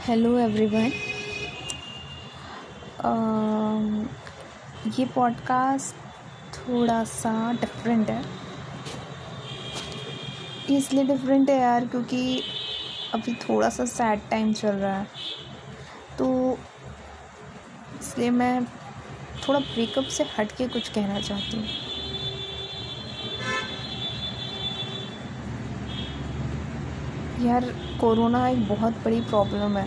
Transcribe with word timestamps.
Hello 0.00 0.38
everyone 0.38 0.92
ये 4.98 5.04
podcast 5.14 5.96
थोड़ा 6.54 7.02
सा 7.04 7.32
डिफरेंट 7.52 8.10
है। 8.10 8.22
इसलिए 10.76 11.04
डिफरेंट 11.04 11.50
है 11.50 11.58
यार, 11.58 11.86
क्योंकि 11.86 12.42
अभी 13.14 13.34
थोड़ा 13.44 13.68
सा 13.68 13.84
सैड 13.84 14.20
टाइम 14.30 14.52
चल 14.52 14.74
रहा 14.74 14.96
है। 14.98 15.06
तो 16.18 16.58
इसलिए 18.00 18.30
मैं 18.30 18.64
थोड़ा 18.64 19.60
ब्रेकअप 19.60 20.04
से 20.16 20.24
हट 20.38 20.56
के 20.56 20.68
कुछ 20.68 20.88
कहना 20.88 21.20
चाहती 21.20 21.56
हूँ। 21.56 21.66
यार 27.46 27.72
कोरोना 28.00 28.46
एक 28.48 28.68
बहुत 28.68 28.92
बड़ी 29.04 29.20
प्रॉब्लम 29.22 29.76
है। 29.76 29.86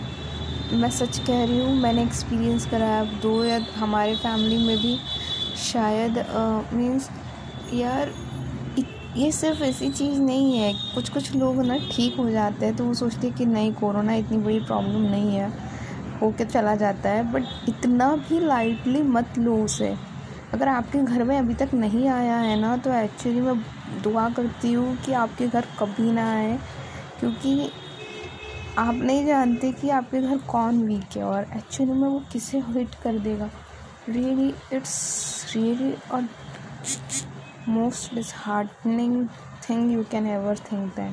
मैं 0.72 0.90
सच 0.90 1.18
कह 1.18 1.44
रही 1.44 1.60
हूँ, 1.60 1.74
मैंने 1.76 2.02
एक्सपीरियंस 2.02 2.66
करा 2.66 2.86
है 2.86 3.20
दो 3.20 3.44
या 3.44 3.58
हमारे 3.76 4.14
फैमिली 4.16 4.66
में 4.66 4.76
भी। 4.78 4.98
शायद 5.62 6.24
मीन्स 6.74 7.08
यार 7.74 8.12
ये 9.16 9.30
सिर्फ़ 9.32 9.62
ऐसी 9.62 9.88
चीज़ 9.90 10.20
नहीं 10.20 10.58
है। 10.58 10.72
कुछ 10.94 11.08
कुछ 11.08 11.34
लोग 11.34 11.62
ना 11.64 11.76
ठीक 11.90 12.16
हो 12.18 12.30
जाते 12.30 12.66
हैं 12.66 12.76
तो 12.76 12.84
वो 12.84 12.94
सोचते 12.94 13.26
हैं 13.26 13.36
कि 13.36 13.46
नहीं, 13.46 13.72
कोरोना 13.74 14.14
इतनी 14.14 14.38
बड़ी 14.38 14.60
प्रॉब्लम 14.62 15.02
नहीं 15.02 15.36
है। 15.36 15.52
होके 16.20 16.44
चला 16.44 16.74
जाता 16.76 17.10
है 17.10 17.30
बट 17.32 17.68
इतना 17.68 18.14
भी 18.18 18.40
लाइटली 18.40 19.02
मत 19.04 19.38
लो 19.38 19.56
उसे। 19.64 19.94
अगर 20.54 20.68
आपके 20.68 20.98
घर 20.98 21.24
में 21.24 21.36
अभी 21.38 21.54
तक 21.56 21.74
नहीं 21.74 22.08
आया 22.08 22.36
है 22.38 22.60
ना 22.60 22.76
तो 22.76 22.92
एक्चुअली 22.94 23.40
मैं 23.40 23.56
दुआ 24.02 24.28
करती 24.30 24.72
हूँ 24.72 24.96
कि 24.96 25.12
आपके 25.14 25.48
घर 25.48 25.66
कभी 25.80 26.10
ना 26.12 26.30
आए, 26.32 26.58
क्योंकि 27.20 27.70
आप 28.78 28.94
नहीं 28.94 29.26
जानते 29.26 29.70
कि 29.72 29.88
आपके 29.90 30.20
घर 30.20 30.38
कौन 30.46 30.82
वीक 30.84 31.16
है 31.16 31.22
और 31.24 31.46
एक्चुअली 31.56 31.92
में 31.92 32.08
वो 32.08 32.22
किसे 32.32 32.58
हिट 32.68 32.94
कर 33.02 33.18
देगा। 33.18 33.48
रियली 34.08 34.48
इट्स 34.72 35.54
रियली 35.54 35.92
और 36.12 36.28
most 37.68 38.14
disheartening 38.14 39.26
thing 39.68 39.92
you 39.92 40.02
can 40.10 40.26
ever 40.26 40.58
think 40.72 40.94
that 40.96 41.12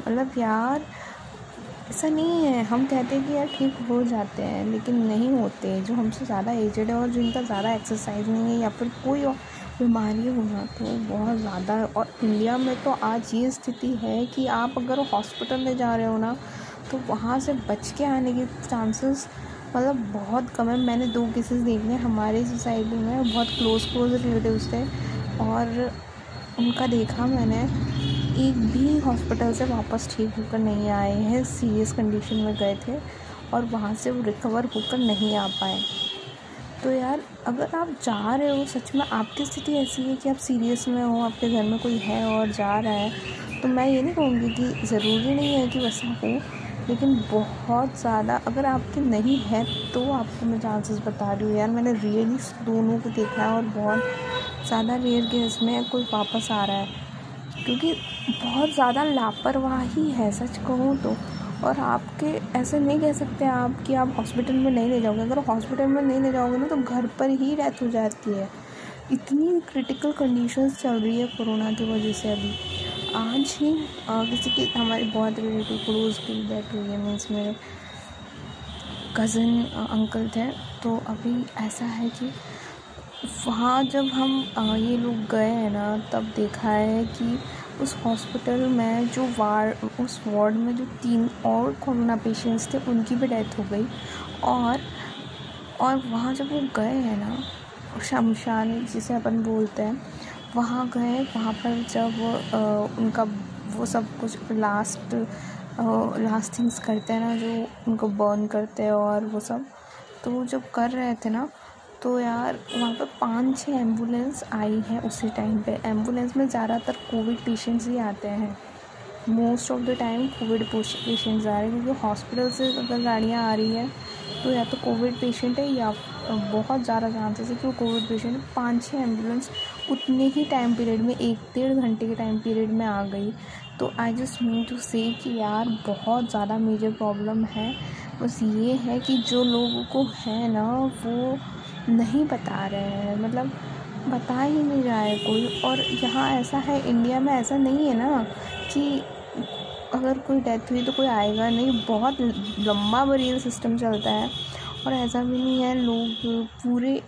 मतलब 0.00 0.38
यार, 0.38 0.82
ऐसा 1.90 2.08
नहीं 2.08 2.44
है। 2.44 2.62
हम 2.64 2.86
कहते 2.86 3.16
हैं 3.16 3.26
कि 3.26 3.34
यार 3.34 3.46
ठीक 3.56 3.76
हो 3.88 4.02
जाते 4.04 4.42
हैं, 4.42 4.64
लेकिन 4.66 4.96
नहीं 5.02 5.30
होते। 5.32 5.80
जो 5.82 5.94
हमसे 5.94 6.24
ज़्यादा 6.24 6.52
एजड 6.52 6.90
है 6.90 6.94
और 6.94 7.08
जिनका 7.10 7.42
ज़्यादा 7.42 7.72
एक्सरसाइज 7.72 8.28
नहीं 8.28 8.54
है 8.54 8.58
या 8.60 8.68
फिर 8.70 8.88
कोई 9.04 9.24
और 9.24 9.36
बीमारी 9.78 10.28
होना 10.28 10.64
तो 10.78 10.84
बहुत 11.08 11.38
ज़्यादा 11.38 11.74
है। 11.74 11.84
और 11.86 12.06
इंडिया 12.24 12.56
में 12.58 12.74
तो 12.84 12.90
आज 13.04 13.30
ये 13.34 13.50
स्थिति 13.50 13.88
है 14.02 14.24
कि 14.26 14.46
आप 14.48 14.74
अगर 14.78 14.98
हॉस्पिटल 15.12 15.60
में 15.60 15.76
जा 15.76 15.94
रहे 15.96 16.06
हो 16.06 16.18
ना 16.18 16.36
तो 16.90 17.00
वहाँ 17.08 17.38
से 17.40 17.52
बच 17.68 17.92
के 17.98 18.04
आने 18.06 18.32
के 18.32 18.46
चांसेस 18.60 19.26
मतलब 19.76 19.96
बहुत 20.12 20.50
कम 20.50 20.68
है। 20.68 20.76
मैंने 20.78 21.06
दो 21.08 21.24
केसेस 21.34 21.62
देखे 21.62 21.94
हमारे 21.96 22.44
सोसाइटी 22.46 22.96
में, 22.96 23.32
बहुत 23.32 23.46
क्लोज 23.48 23.84
क्लोज 23.84 24.12
रिलेटिव्स 24.14 24.72
थे 24.72 24.82
और 25.44 25.90
उनका 26.58 26.86
देखा 26.86 27.26
मैंने, 27.26 27.62
एक 28.40 28.56
भी 28.72 28.98
हॉस्पिटल 29.00 29.52
से 29.52 29.64
वापस 29.64 30.08
ठीक 30.16 30.34
होकर 30.38 30.58
नहीं 30.60 30.88
आए 30.90 31.14
हैं, 31.14 31.44
सीरियस 31.46 31.92
कंडीशन 31.92 32.36
में 32.36 32.54
गए 32.56 32.76
थे 32.86 32.98
और 33.54 33.64
वहाँ 33.66 33.94
से 33.94 34.10
वो 34.10 34.22
रिकवर 34.22 34.64
होकर 34.66 34.98
नहीं 34.98 35.36
आ 35.36 35.46
पाए। 35.50 35.80
तो 36.84 36.90
यार, 36.90 37.20
अगर 37.46 37.76
आप 37.76 37.88
जा 38.04 38.34
रहे 38.34 38.48
हो, 38.48 38.64
सच 38.66 38.94
में 38.94 39.04
आपकी 39.04 39.44
स्थिति 39.46 39.74
ऐसी 39.74 40.02
है 40.02 40.16
कि 40.16 40.28
आप 40.28 40.36
सीरियस 40.38 40.86
में 40.88 41.02
हो, 41.02 41.20
आपके 41.22 41.48
घर 41.50 41.62
में 41.62 41.78
कोई 41.78 41.96
है 41.98 42.24
और 42.26 42.50
जा 42.52 42.78
रहा 42.78 42.92
है 42.92 43.60
तो 43.62 43.68
मैं 43.68 43.86
ये 43.88 44.02
नहीं 44.02 44.14
कहूँगी 44.14 44.48
कि 44.50 44.86
ज़रूरी 44.86 45.34
नहीं 45.34 45.54
है 45.54 45.66
कि 45.68 45.78
वैसा 45.78 46.06
हो, 46.22 46.28
लेकिन 46.88 47.14
बहुत 47.30 47.98
ज़्यादा 48.00 48.36
अगर 48.46 48.66
आपके 48.66 49.00
नहीं 49.00 49.36
है 49.42 49.64
तो 49.92 50.04
आपको 50.12 50.46
मैं 50.46 50.58
चांसेस 50.60 50.98
बता 51.06 51.32
रही 51.32 51.44
हूँ। 51.44 51.56
यार, 51.56 51.70
मैंने 51.70 51.92
रियली 51.94 52.36
दोनों 52.64 52.98
को 53.00 53.10
देखा 53.10 53.42
है 53.42 53.48
और 53.50 53.62
बहुत 53.76 54.66
ज़्यादा 54.66 54.96
रेयर 54.96 55.24
केस 55.26 55.58
में 55.62 55.84
कोई 55.90 56.02
वापस 56.12 56.48
आ 56.52 56.64
रहा 56.64 56.76
है, 56.76 56.88
क्योंकि 57.64 57.92
बहुत 58.34 58.74
ज़्यादा 58.74 59.04
लापरवाही 59.04 60.10
है, 60.10 60.30
सच 60.32 60.58
कहूँ 60.66 60.96
तो। 60.98 61.16
और 61.64 61.78
आपके, 61.80 62.26
ऐसे 62.58 62.78
नहीं 62.80 63.00
कह 63.00 63.12
सकते 63.12 63.44
आप 63.46 63.82
कि 63.86 63.94
आप 63.94 64.14
हॉस्पिटल 64.18 64.54
में 64.54 64.70
नहीं 64.70 64.88
ले 64.88 65.00
जाओगे। 65.00 65.20
अगर 65.22 65.38
हॉस्पिटल 65.46 65.86
में 65.86 66.02
नहीं 66.02 66.20
ले 66.20 66.32
जाओगे 66.32 66.58
ना 66.58 66.66
तो 66.66 66.76
घर 66.76 67.06
पर 67.18 67.30
ही 67.32 67.54
डेथ 67.56 67.82
हो 67.82 67.88
जाती 67.90 68.30
है। 68.30 68.48
इतनी 69.12 69.60
क्रिटिकल 69.62 70.12
कंडीशंस 70.12 70.80
चल 70.82 71.00
रही 71.00 71.20
है 71.20 71.26
कोरोना 71.28 71.72
की 71.72 71.92
वजह 71.92 72.12
से 72.12 72.32
अभी। 72.32 72.52
आज 73.16 73.56
ही 73.60 73.72
किसी 74.30 74.50
की, 74.50 74.64
हमारे 74.72 75.04
बहुत 75.04 75.38
रिलेटिव 75.38 75.78
क्लोज 75.84 76.18
की 76.18 76.42
डेथ 76.48 76.74
हुई 76.74 76.88
है। 76.88 76.96
मीन्स 76.98 77.30
मेरे 77.30 77.54
कज़न 79.16 79.62
अंकल 79.90 80.28
थे। 80.36 80.46
तो 80.82 80.96
अभी 81.08 81.34
ऐसा 81.60 81.84
है 81.86 82.08
कि 82.10 82.30
वहाँ 83.46 83.82
जब 83.84 84.04
हम 84.14 84.76
ये 84.78 84.96
लोग 84.96 85.26
गए 85.30 85.50
हैं 85.50 85.70
ना, 85.70 85.96
तब 86.12 86.32
देखा 86.36 86.70
है 86.70 87.04
कि 87.06 87.38
उस 87.82 87.94
हॉस्पिटल 88.04 88.60
में 88.68 89.08
जो 89.08 89.26
वार 89.38 89.76
उस 90.00 90.20
वार्ड 90.26 90.56
में 90.56 90.74
जो 90.76 90.84
तीन 91.02 91.28
और 91.46 91.72
कोरोना 91.84 92.16
पेशेंट्स 92.16 92.72
थे 92.74 92.78
उनकी 92.90 93.16
भी 93.16 93.26
डेथ 93.26 93.58
हो 93.58 93.64
गई। 93.70 93.86
और 94.44 94.80
और 95.80 95.96
वहाँ 96.06 96.34
जब 96.34 96.52
वो 96.52 96.60
गए 96.76 96.94
हैं 97.06 97.16
ना 97.18 97.36
शमशान 98.02 98.84
जिसे 98.92 99.14
अपन 99.14 99.42
बोलते 99.42 99.82
हैं 99.82 100.02
वहाँ 100.56 100.88
गए 100.88 101.18
वहाँ 101.36 101.52
पर 101.52 101.82
जब 101.90 102.20
आ, 102.54 102.58
उनका 103.02 103.22
वो 103.76 103.86
सब 103.86 104.06
कुछ 104.20 104.52
लास्ट 104.52 105.14
लास्ट 106.20 106.58
थिंग्स 106.58 106.78
करते 106.78 107.12
हैं 107.12 107.20
ना 107.20 107.36
जो 107.36 107.66
उनको 107.88 108.08
बर्न 108.08 108.46
करते 108.46 108.82
हैं 108.82 108.92
और 108.92 109.24
वो 109.24 109.40
सब 109.40 109.64
तो 110.24 110.30
वो 110.30 110.44
जब 110.46 110.70
कर 110.70 110.90
रहे 110.90 111.14
थे 111.14 111.30
ना 111.30 111.48
तो 112.04 112.18
यार, 112.20 112.58
वहाँ 112.74 112.92
पर 112.94 113.04
पाँच 113.20 113.58
छः 113.58 113.72
एंबुलेंस 113.72 114.42
आई 114.52 114.82
है 114.88 115.00
उसी 115.00 115.28
टाइम 115.28 115.58
पे। 115.62 115.78
एंबुलेंस 115.86 116.36
में 116.36 116.46
ज़्यादातर 116.48 116.96
कोविड 117.10 117.38
पेशेंट्स 117.44 117.86
ही 117.88 117.98
आते 117.98 118.28
हैं। 118.30 118.56
Most 119.28 119.70
of 119.70 119.80
the 119.82 119.96
time 119.98 120.26
covid 120.28 120.64
patients 120.66 121.46
आ 121.46 121.58
रहे 121.58 121.62
हैं, 121.62 121.70
क्योंकि 121.74 122.00
हॉस्पिटल 122.00 122.50
से 122.50 122.66
अगर 122.78 123.02
गाड़ियाँ 123.02 123.42
आ 123.44 123.54
रही 123.54 123.74
है 123.74 123.88
तो 124.42 124.50
या 124.50 124.64
तो 124.64 124.76
कोविड 124.76 125.14
पेशेंट 125.20 125.58
है 125.58 125.66
या 125.68 125.92
बहुत 126.28 126.82
ज़्यादा 126.84 127.10
चांसेस 127.10 127.48
है 127.50 127.56
कि 127.56 127.66
वो 127.66 127.72
कोविड 127.78 128.08
पेशेंट 128.08 128.42
पाँच 128.56 128.82
छः 128.84 128.98
एंबुलेंस 128.98 129.50
उतने 129.90 130.26
ही 130.26 130.44
टाइम 130.44 130.74
पीरियड 130.74 131.00
में, 131.00 131.14
एक 131.16 131.38
डेढ़ 131.54 131.72
घंटे 131.74 132.08
के 132.08 132.14
टाइम 132.14 132.38
पीरियड 132.38 132.70
में 132.70 132.86
आ 132.86 133.02
गई। 133.04 133.32
तो 133.78 133.92
आई 134.00 134.14
जस्ट 134.14 134.42
मीन 134.42 134.64
टू 134.64 134.76
से 134.78 135.10
कि 135.14 135.36
यार, 135.38 135.68
बहुत 135.86 136.30
ज़्यादा 136.30 136.58
मेजर 136.58 136.90
प्रॉब्लम 136.92 137.44
है। 137.46 137.72
बस 138.20 138.38
ये 138.42 138.72
है 138.74 138.98
कि 139.00 139.16
जो 139.28 139.42
लोगों 139.44 139.84
को 139.84 140.04
है 140.16 140.48
ना, 140.48 140.68
वो 141.04 141.38
नहीं 141.88 142.24
बता 142.24 142.66
रहे 142.66 142.80
हैं 142.80 143.16
मतलब 143.20 143.50
बता 144.08 144.40
ही 144.42 144.62
नहीं 144.62 144.82
रहा 144.82 144.98
है 144.98 145.16
कोई। 145.18 145.60
और 145.64 145.80
यहाँ 145.94 146.28
ऐसा 146.30 146.58
है 146.58 146.80
इंडिया 146.88 147.20
में 147.20 147.32
ऐसा 147.32 147.56
नहीं 147.58 147.86
है 147.88 147.96
ना 147.98 148.22
कि 148.72 148.98
अगर 149.94 150.18
कोई 150.18 150.40
डेथ 150.40 150.70
हुई 150.70 150.82
तो 150.84 150.92
कोई 150.92 151.06
आएगा 151.06 151.48
नहीं। 151.50 151.84
बहुत 151.88 152.20
लंबा 152.60 153.04
बरियल 153.04 153.38
सिस्टम 153.40 153.76
चलता 153.78 154.10
है 154.10 154.30
और 154.86 154.92
ऐसा 154.94 155.22
भी 155.24 155.38
नहीं 155.38 155.62
है, 155.62 155.74
लोग 155.76 156.46
पूरे 156.62 157.00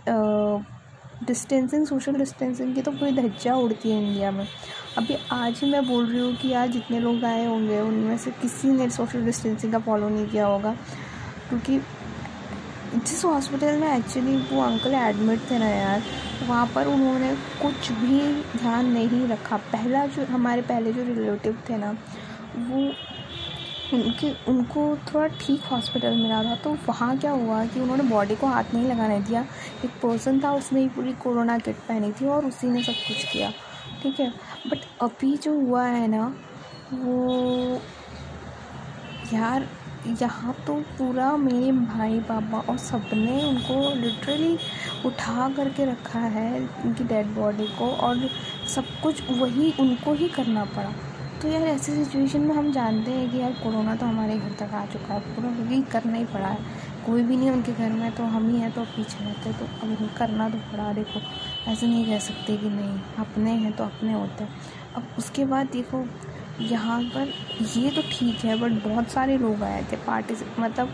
डिस्टेंसिंग 1.27 1.87
सोशल 1.87 2.15
डिस्टेंसिंग 2.15 2.75
की 2.75 2.83
तो 2.83 2.91
पूरी 2.93 3.13
धज्जा 3.13 3.55
उड़ती 3.57 3.91
है 3.91 4.03
इंडिया 4.03 4.31
में। 4.31 4.47
अभी 4.99 5.17
आज 5.33 5.61
ही 5.63 5.71
मैं 5.71 5.87
बोल 5.87 6.07
रही 6.07 6.21
हूँ 6.21 6.35
कि 6.37 6.53
आज 6.53 6.71
जितने 6.71 7.01
लोग 7.01 7.25
आए 7.25 7.45
होंगे, 7.47 7.81
उनमें 7.81 8.17
से 8.19 8.31
किसी 8.33 8.69
ने 8.69 8.89
सोशल 8.91 9.25
डिस्टेंसिंग 9.25 9.73
का 9.73 9.79
फॉलो 9.79 10.09
नहीं 10.09 10.27
किया 10.27 10.47
होगा, 10.47 10.75
क्योंकि 11.49 11.79
जिस 12.95 13.25
हॉस्पिटल 13.25 13.77
में 13.77 13.99
एक्चुअली 13.99 14.37
वो 14.37 14.63
अंकल 14.63 14.95
एडमिट 14.95 15.41
थे 15.51 15.59
ना 15.59 15.67
यार, 15.67 16.03
वहाँ 16.47 16.73
पर 16.75 16.87
उन्होंने 16.87 17.35
कुछ 17.35 17.93
भी 17.93 18.43
ध्यान 18.59 18.87
नहीं 18.87 19.29
रखा। 19.29 19.57
पहला 19.57 20.07
जो, 20.07 20.25
हमारे 20.25 20.63
पहले 20.63 20.93
जो 20.93 21.03
रिलेटिव 21.03 21.63
थे 21.71 21.77
ना, 21.77 21.99
वो 22.57 22.93
उनके, 23.93 24.51
उनको 24.51 24.97
थोड़ा 24.97 25.27
ठीक 25.27 25.63
हॉस्पिटल 25.63 26.11
मिला 26.11 26.43
था। 26.43 26.55
तो 26.55 26.71
वहाँ 26.89 27.19
क्या 27.19 27.31
हुआ 27.31 27.67
कि 27.67 27.81
उन्होंने 27.81 28.03
बॉडी 28.03 28.37
को 28.37 28.47
हाथ 28.47 28.65
नहीं 28.75 28.89
लगाने 28.89 29.21
दिया। 29.21 29.41
एक 29.85 29.91
पर्सन 29.91 30.41
था, 30.41 30.53
उसने 30.53 30.81
ही 30.81 30.89
पूरी 30.89 31.13
कोरोना 31.13 31.59
किट 31.59 31.77
पहनी 31.77 32.13
थी 32.13 32.27
और 32.27 32.47
उसी 32.47 32.67
ने 32.67 32.83
सब 32.83 32.93
कुछ 32.93 33.33
किया। 33.33 33.51
ठीक 34.03 34.21
है? 34.21 34.31
बट 34.67 34.79
अभी 35.03 35.37
जो 35.37 35.61
हुआ 35.61 35.85
है 35.85 36.09
ना, 36.09 36.37
वो 36.93 37.81
यार 39.33 39.69
यहाँ 40.13 40.55
तो 40.67 40.75
पूरा 40.99 41.37
मेरे 41.37 41.73
भाई 41.73 42.19
पापा 42.21 42.59
और 42.61 42.77
सबने 42.79 43.43
उनको 43.45 43.75
लिटरली 43.97 44.57
उठा 45.07 45.49
करके 45.57 45.85
रखा 45.85 46.19
है 46.19 46.61
उनकी 46.85 47.05
डेड 47.05 47.35
बॉडी 47.35 47.67
को 47.79 47.91
और 48.07 48.29
सब 48.75 48.85
कुछ 49.03 49.23
वही 49.31 49.73
उनको 49.81 50.13
ही 50.15 50.29
करना 50.29 50.65
पड़ा। 50.77 50.93
तो 51.43 51.49
यार 51.49 51.63
ऐसी 51.63 51.93
सिचुएशन 51.95 52.41
में 52.41 52.55
हम 52.57 52.71
जानते 52.73 53.11
हैं 53.11 53.31
कि 53.31 53.39
यार 53.39 53.53
कोरोना 53.63 53.95
तो 53.97 54.07
हमारे 54.07 54.37
घर 54.39 54.53
तक 54.61 54.75
आ 54.75 54.85
चुका 54.87 55.15
है, 55.15 55.21
पूरा 55.21 55.49
वही 55.51 55.83
करना 55.93 56.17
ही 56.19 56.25
पड़ा 56.25 56.49
है। 56.49 56.59
कोई 57.07 57.23
भी 57.23 57.37
नहीं 57.37 57.51
उनके 57.51 57.73
घर 57.73 57.91
में 57.93 58.11
तो 58.13 58.25
हम 58.27 58.49
ही 58.51 58.61
हैं 58.61 58.71
तो 58.73 58.85
पीछे 58.87 59.25
रहते 59.25 59.53
तो 59.53 59.65
अब 59.65 60.09
करना 60.19 60.49
तो 60.49 60.59
पड़ा। 60.73 60.93
देखो, 60.93 61.21
ऐसे 61.71 61.87
नहीं 61.87 62.07
कह 62.07 62.19
सकते 62.19 62.57
कि 62.57 62.71
नहीं, 62.71 62.99
अपने 63.19 63.51
हैं 63.53 63.73
तो 63.73 63.85
अपने 63.85 64.13
होते 64.13 64.45
हैं। 64.45 64.51
अब 64.97 65.09
उसके 65.19 65.45
बाद 65.45 65.67
देखो 65.73 66.05
यहाँ 66.61 67.03
पर 67.15 67.33
ये 67.77 67.91
तो 67.91 68.03
ठीक 68.11 68.45
है 68.45 68.59
बट 68.59 68.83
बहुत 68.85 69.09
सारे 69.09 69.37
लोग 69.39 69.63
आए 69.63 69.83
थे 69.93 69.97
पार्टी 69.97 70.35
मतलब 70.59 70.93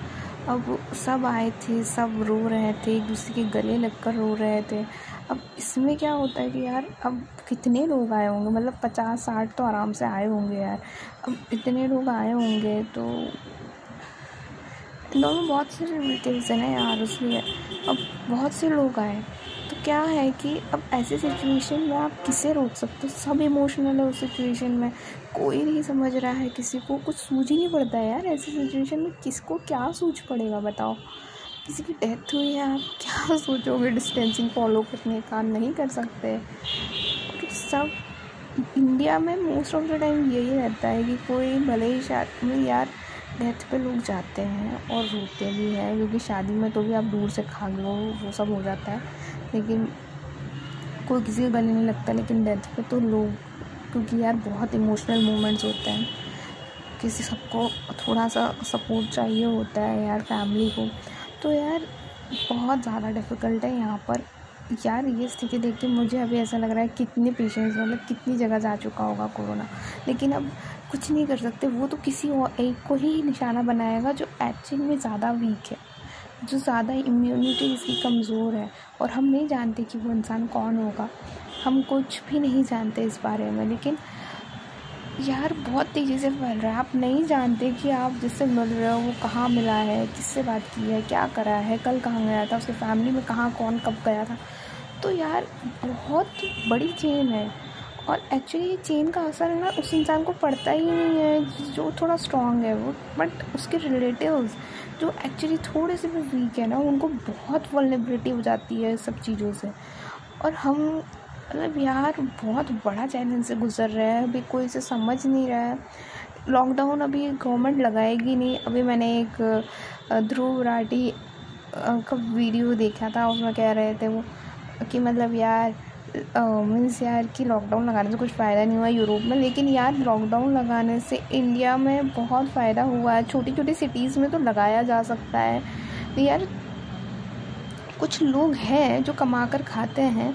अब 0.49 0.79
सब 0.97 1.25
आए 1.27 1.51
थे, 1.63 1.83
सब 1.85 2.23
रो 2.27 2.37
रहे 2.49 2.73
थे, 2.73 2.97
एक 2.97 3.03
दूसरे 3.03 3.35
के 3.35 3.45
गले 3.51 3.77
लगकर 3.79 4.15
रो 4.15 4.35
रहे 4.35 4.63
थे। 4.63 4.83
अब 5.31 5.43
इसमें 5.59 5.97
क्या 5.97 6.13
होता 6.13 6.41
है 6.41 6.51
कि 6.51 6.63
यार, 6.63 6.87
अब 7.05 7.21
कितने 7.49 7.87
लोग 7.87 8.13
आए 8.13 8.27
होंगे? 8.27 8.51
मतलब 8.51 8.79
पचास 8.83 9.25
साठ 9.27 9.55
तो 9.57 9.65
आराम 9.65 9.93
से 9.93 10.05
आए 10.05 10.27
होंगे 10.27 10.57
यार। 10.57 10.83
अब 11.29 11.37
इतने 11.53 11.87
लोग 11.89 12.09
आए 12.09 12.33
होंगे 12.33 12.83
तो 12.95 13.05
दोनों 15.13 15.47
बहुत 15.49 15.73
से 15.73 15.85
रिलेटिव्स 15.87 16.51
हैं 16.51 16.59
ना 16.59 16.67
यार 16.67 17.03
उसलिए 17.03 17.41
अब 17.89 17.97
बहुत 18.29 18.53
से 18.53 18.69
लोग 18.71 18.99
आए। 18.99 19.23
क्या 19.85 20.01
है 20.01 20.31
कि 20.31 20.63
अब 20.75 20.83
ऐसे 20.93 21.19
सिचुएशन 21.19 21.81
में 21.81 21.97
आप 21.97 22.23
किसे 22.27 22.53
रोक 22.53 22.73
सकते 22.73 23.07
हो? 23.07 23.09
सब 23.09 23.41
इमोशनल 23.41 23.97
है 23.97 24.05
उस 24.05 24.21
सिचुएशन 24.21 24.71
में। 24.71 24.91
कोई 25.35 25.65
नहीं 25.65 25.83
समझ 25.83 26.17
रहा 26.17 26.33
है 26.33 26.49
किसी 26.49 26.79
को। 26.79 26.99
कुछ 26.99 27.17
सूझ 27.17 27.51
ही 27.51 27.57
नहीं 27.57 27.69
पड़ता 27.69 27.99
यार 27.99 28.27
ऐसी 28.27 28.53
सिचुएशन 28.53 28.99
में 28.99 29.13
किसको 29.13 29.55
क्या 29.55 29.93
सूझ 29.93 30.21
पड़ेगा, 30.21 30.61
बताओ। 30.61 30.95
किसी 31.67 31.83
की 31.83 31.93
डेथ 31.93 32.35
हुई 32.35 32.53
है, 32.53 32.73
आप 32.75 32.81
क्या 33.01 33.37
सोचोगे? 33.37 33.91
डिस्टेंसिंग 33.91 34.51
फॉलो 34.51 34.83
करने 34.83 35.21
का 35.21 35.43
नहीं 35.43 35.73
कर 35.73 35.89
सकते। 35.89 36.37
और 36.37 37.49
सब 37.51 37.91
इंडिया 38.79 39.19
में 39.19 39.37
मोस्ट 39.37 39.75
ऑफ़ 39.75 39.85
द 39.85 39.93
टाइम 39.93 40.33
यही 40.33 40.51
रहता 40.51 40.89
है 40.89 41.05
कि 41.05 41.17
कोई 41.17 41.59
भले 41.59 41.87
ही 41.87 42.03
शादी 42.03 42.67
यार 42.67 42.89
डेथ 43.39 43.71
पे 43.71 43.79
लोग 43.79 43.99
जाते 43.99 44.43
हैं 44.43 44.89
और 44.89 45.05
रोते 45.05 45.51
भी 45.53 45.73
हैं, 45.75 45.95
क्योंकि 45.97 46.19
शादी 46.19 46.53
में 46.53 46.71
तो 46.73 46.83
भी 46.83 46.93
आप 46.93 47.05
दूर 47.05 47.31
से 47.31 47.43
खा 47.43 47.69
लो, 47.69 47.95
वो 48.25 48.33
सब 48.33 48.53
हो 48.55 48.63
जाता 48.63 48.91
है। 48.91 49.01
लेकिन 49.55 49.89
कोई 51.09 51.23
किसी 51.23 51.43
के 51.43 51.49
गले 51.51 51.73
नहीं 51.73 51.85
लगता, 51.85 52.13
लेकिन 52.13 52.45
डेथ 52.45 52.75
पे 52.77 52.83
तो 52.83 53.01
लोग, 53.01 53.31
क्योंकि 53.93 54.23
यार 54.23 54.37
बहुत 54.47 54.75
इमोशनल 54.75 55.25
मोमेंट्स 55.25 55.65
होते 55.65 55.91
हैं। 55.91 56.07
किसी 57.01 57.25
सबको 57.25 57.69
थोड़ा 57.99 58.29
सा 58.29 58.47
सपोर्ट 58.63 59.11
चाहिए 59.11 59.45
होता 59.45 59.81
है 59.81 60.07
यार 60.07 60.21
फैमिली 60.23 60.69
को। 60.71 60.87
तो 61.43 61.53
यार 61.53 61.87
बहुत 62.51 62.83
ज़्यादा 62.83 63.11
डिफ़िकल्ट 63.11 63.65
है 63.65 63.77
यहाँ 63.77 63.99
पर। 64.09 64.23
यार 64.87 65.07
ये 65.07 65.29
स्थिति 65.29 65.59
देख 65.59 65.77
के 65.79 65.87
मुझे 65.87 66.19
अभी 66.19 66.37
ऐसा 66.37 66.57
लग 66.57 66.71
रहा 66.71 66.81
है 66.81 66.89
कितने 66.89 67.31
पेशेंट्स 67.31 67.77
मतलब 67.77 67.99
कितनी 68.09 68.37
जगह 68.37 68.59
जा 68.59 68.75
चुका 68.77 69.05
होगा 69.05 69.27
कोरोना। 69.27 69.67
लेकिन 70.09 70.33
अब 70.33 70.51
कुछ 70.93 71.11
नहीं 71.11 71.27
कर 71.27 71.37
सकते। 71.37 71.67
वो 71.69 71.87
तो 71.87 71.97
किसी 71.97 72.31
और, 72.31 72.55
एक 72.61 72.83
को 72.89 72.95
ही 72.95 73.23
निशाना 73.23 73.63
बनाएगा 73.63 74.13
जो 74.13 74.27
एक्चुअल 74.43 74.83
में 74.83 74.99
ज़्यादा 74.99 75.31
वीक 75.33 75.71
है, 75.71 75.77
जो 76.45 76.59
ज़्यादा 76.59 76.93
इम्यूनिटी 76.95 77.69
जिसकी 77.69 78.01
कमज़ोर 78.03 78.55
है। 78.55 78.71
और 79.01 79.11
हम 79.11 79.25
नहीं 79.25 79.47
जानते 79.49 79.85
कि 79.85 79.99
वो 79.99 80.13
इंसान 80.13 80.47
कौन 80.47 80.77
होगा। 80.77 81.09
हम 81.65 81.83
कुछ 81.83 82.21
भी 82.29 82.39
नहीं 82.39 82.65
जानते 82.65 83.03
इस 83.03 83.19
बारे 83.25 83.51
में, 83.51 83.67
लेकिन 83.67 83.99
यार 85.21 85.53
बहुत 85.55 85.87
तेज़ी 85.87 86.19
से 86.19 86.31
फैल 86.31 86.59
रहा 86.59 86.73
है। 86.73 86.79
आप 86.79 86.95
नहीं 86.95 87.25
जानते 87.25 87.71
कि 87.73 87.91
आप 87.91 88.13
जिससे 88.13 88.47
मिल 88.47 88.69
रहे 88.69 88.93
हो, 88.93 88.99
वो 88.99 89.13
कहाँ 89.23 89.49
मिला 89.49 89.75
है, 89.75 90.07
किससे 90.07 90.43
बात 90.43 90.63
की 90.75 90.91
है, 90.91 91.01
क्या 91.03 91.27
करा 91.29 91.57
है, 91.57 91.79
कल 91.79 92.01
कहाँ 92.01 92.25
गया 92.25 92.47
था, 92.47 92.57
उसके 92.57 92.73
फैमिली 92.73 93.11
में 93.11 93.25
कहाँ, 93.25 93.51
कौन 93.53 93.79
कब 93.79 93.97
गया 94.05 94.25
था। 94.25 94.37
तो 95.03 95.11
यार 95.11 95.47
बहुत 95.85 96.27
बड़ी 96.69 96.89
चेन 96.93 97.29
है। 97.29 97.72
और 98.09 98.21
एक्चुअली 98.35 98.69
ये 98.69 98.77
चेन 98.77 99.11
का 99.11 99.21
असर 99.23 99.51
है 99.51 99.61
ना, 99.61 99.69
उस 99.79 99.93
इंसान 99.95 100.23
को 100.25 100.33
पड़ता 100.33 100.71
ही 100.71 100.85
नहीं 100.87 101.19
है, 101.19 101.73
जो 101.73 101.91
थोड़ा 102.01 102.17
स्ट्रॉन्ग 102.17 102.65
है 102.65 102.75
वो 102.75 102.95
बट 103.19 103.55
उसके 103.55 103.77
रिलेटिव्स 103.79 104.57
जो 105.01 105.11
एक्चुअली 105.27 105.57
थोड़े 105.59 105.97
से 105.97 106.09
भी 106.09 106.21
वीक 106.21 106.59
है 106.59 106.67
ना, 106.67 106.79
उनको 106.79 107.09
बहुत 107.09 107.73
वलनेबिलिटी 107.75 108.31
हो 108.31 108.41
जाती 108.43 108.83
है 108.83 108.97
सब 108.97 109.21
चीज़ों 109.21 109.53
से। 109.53 109.71
और 110.45 110.53
हम 110.55 111.03
मतलब 111.49 111.79
यार, 111.79 112.15
बहुत 112.43 112.71
बड़ा 112.85 113.07
चैलेंज 113.07 113.45
से 113.45 113.57
गुजर 113.57 113.91
रहे 113.91 114.07
हैं, 114.07 114.23
अभी 114.23 114.41
कोई 114.51 114.69
से 114.69 114.81
समझ 114.81 115.27
नहीं 115.27 115.49
रहा 115.49 115.61
है। 115.61 115.79
लॉकडाउन 116.49 117.01
अभी 117.01 117.29
गवर्नमेंट 117.29 117.81
लगाएगी 117.81 118.37
नहीं, 118.37 118.59
अभी 118.59 118.83
मैंने 118.83 119.11
एक 119.21 120.23
ध्रुव 120.29 120.63
राठी 120.63 121.13
का 121.77 122.17
वीडियो 122.35 122.75
देखा 122.75 123.09
था, 123.09 123.29
उसमें 123.29 123.55
कह 123.55 123.73
रहे 123.73 123.95
थे 123.95 124.09
वो 124.09 124.25
कि 124.93 124.99
मतलब 124.99 125.35
यार 125.35 125.75
मीन्स 126.17 127.03
यार 127.03 127.27
कि 127.27 127.45
लॉकडाउन 127.45 127.89
लगाने 127.89 128.11
से 128.11 128.17
कुछ 128.17 128.31
फ़ायदा 128.31 128.65
नहीं 128.65 128.79
हुआ 128.79 128.89
यूरोप 128.89 129.23
में, 129.23 129.37
लेकिन 129.37 129.69
यार 129.69 129.95
लॉकडाउन 129.95 130.57
लगाने 130.57 130.99
से 131.01 131.21
इंडिया 131.33 131.77
में 131.77 132.09
बहुत 132.09 132.49
फ़ायदा 132.49 132.83
हुआ 132.83 133.13
है। 133.13 133.23
छोटी 133.23 133.53
छोटी 133.53 133.75
सिटीज़ 133.75 134.19
में 134.21 134.31
तो 134.31 134.39
लगाया 134.39 134.83
जा 134.83 135.03
सकता 135.03 135.39
है। 135.39 135.63
तो 136.15 136.21
यार, 136.21 136.47
कुछ 138.01 138.23
लोग 138.23 138.55
हैं 138.55 139.03
जो 139.05 139.13
कमा 139.13 139.45
कर 139.47 139.63
खाते 139.63 140.03
हैं। 140.03 140.35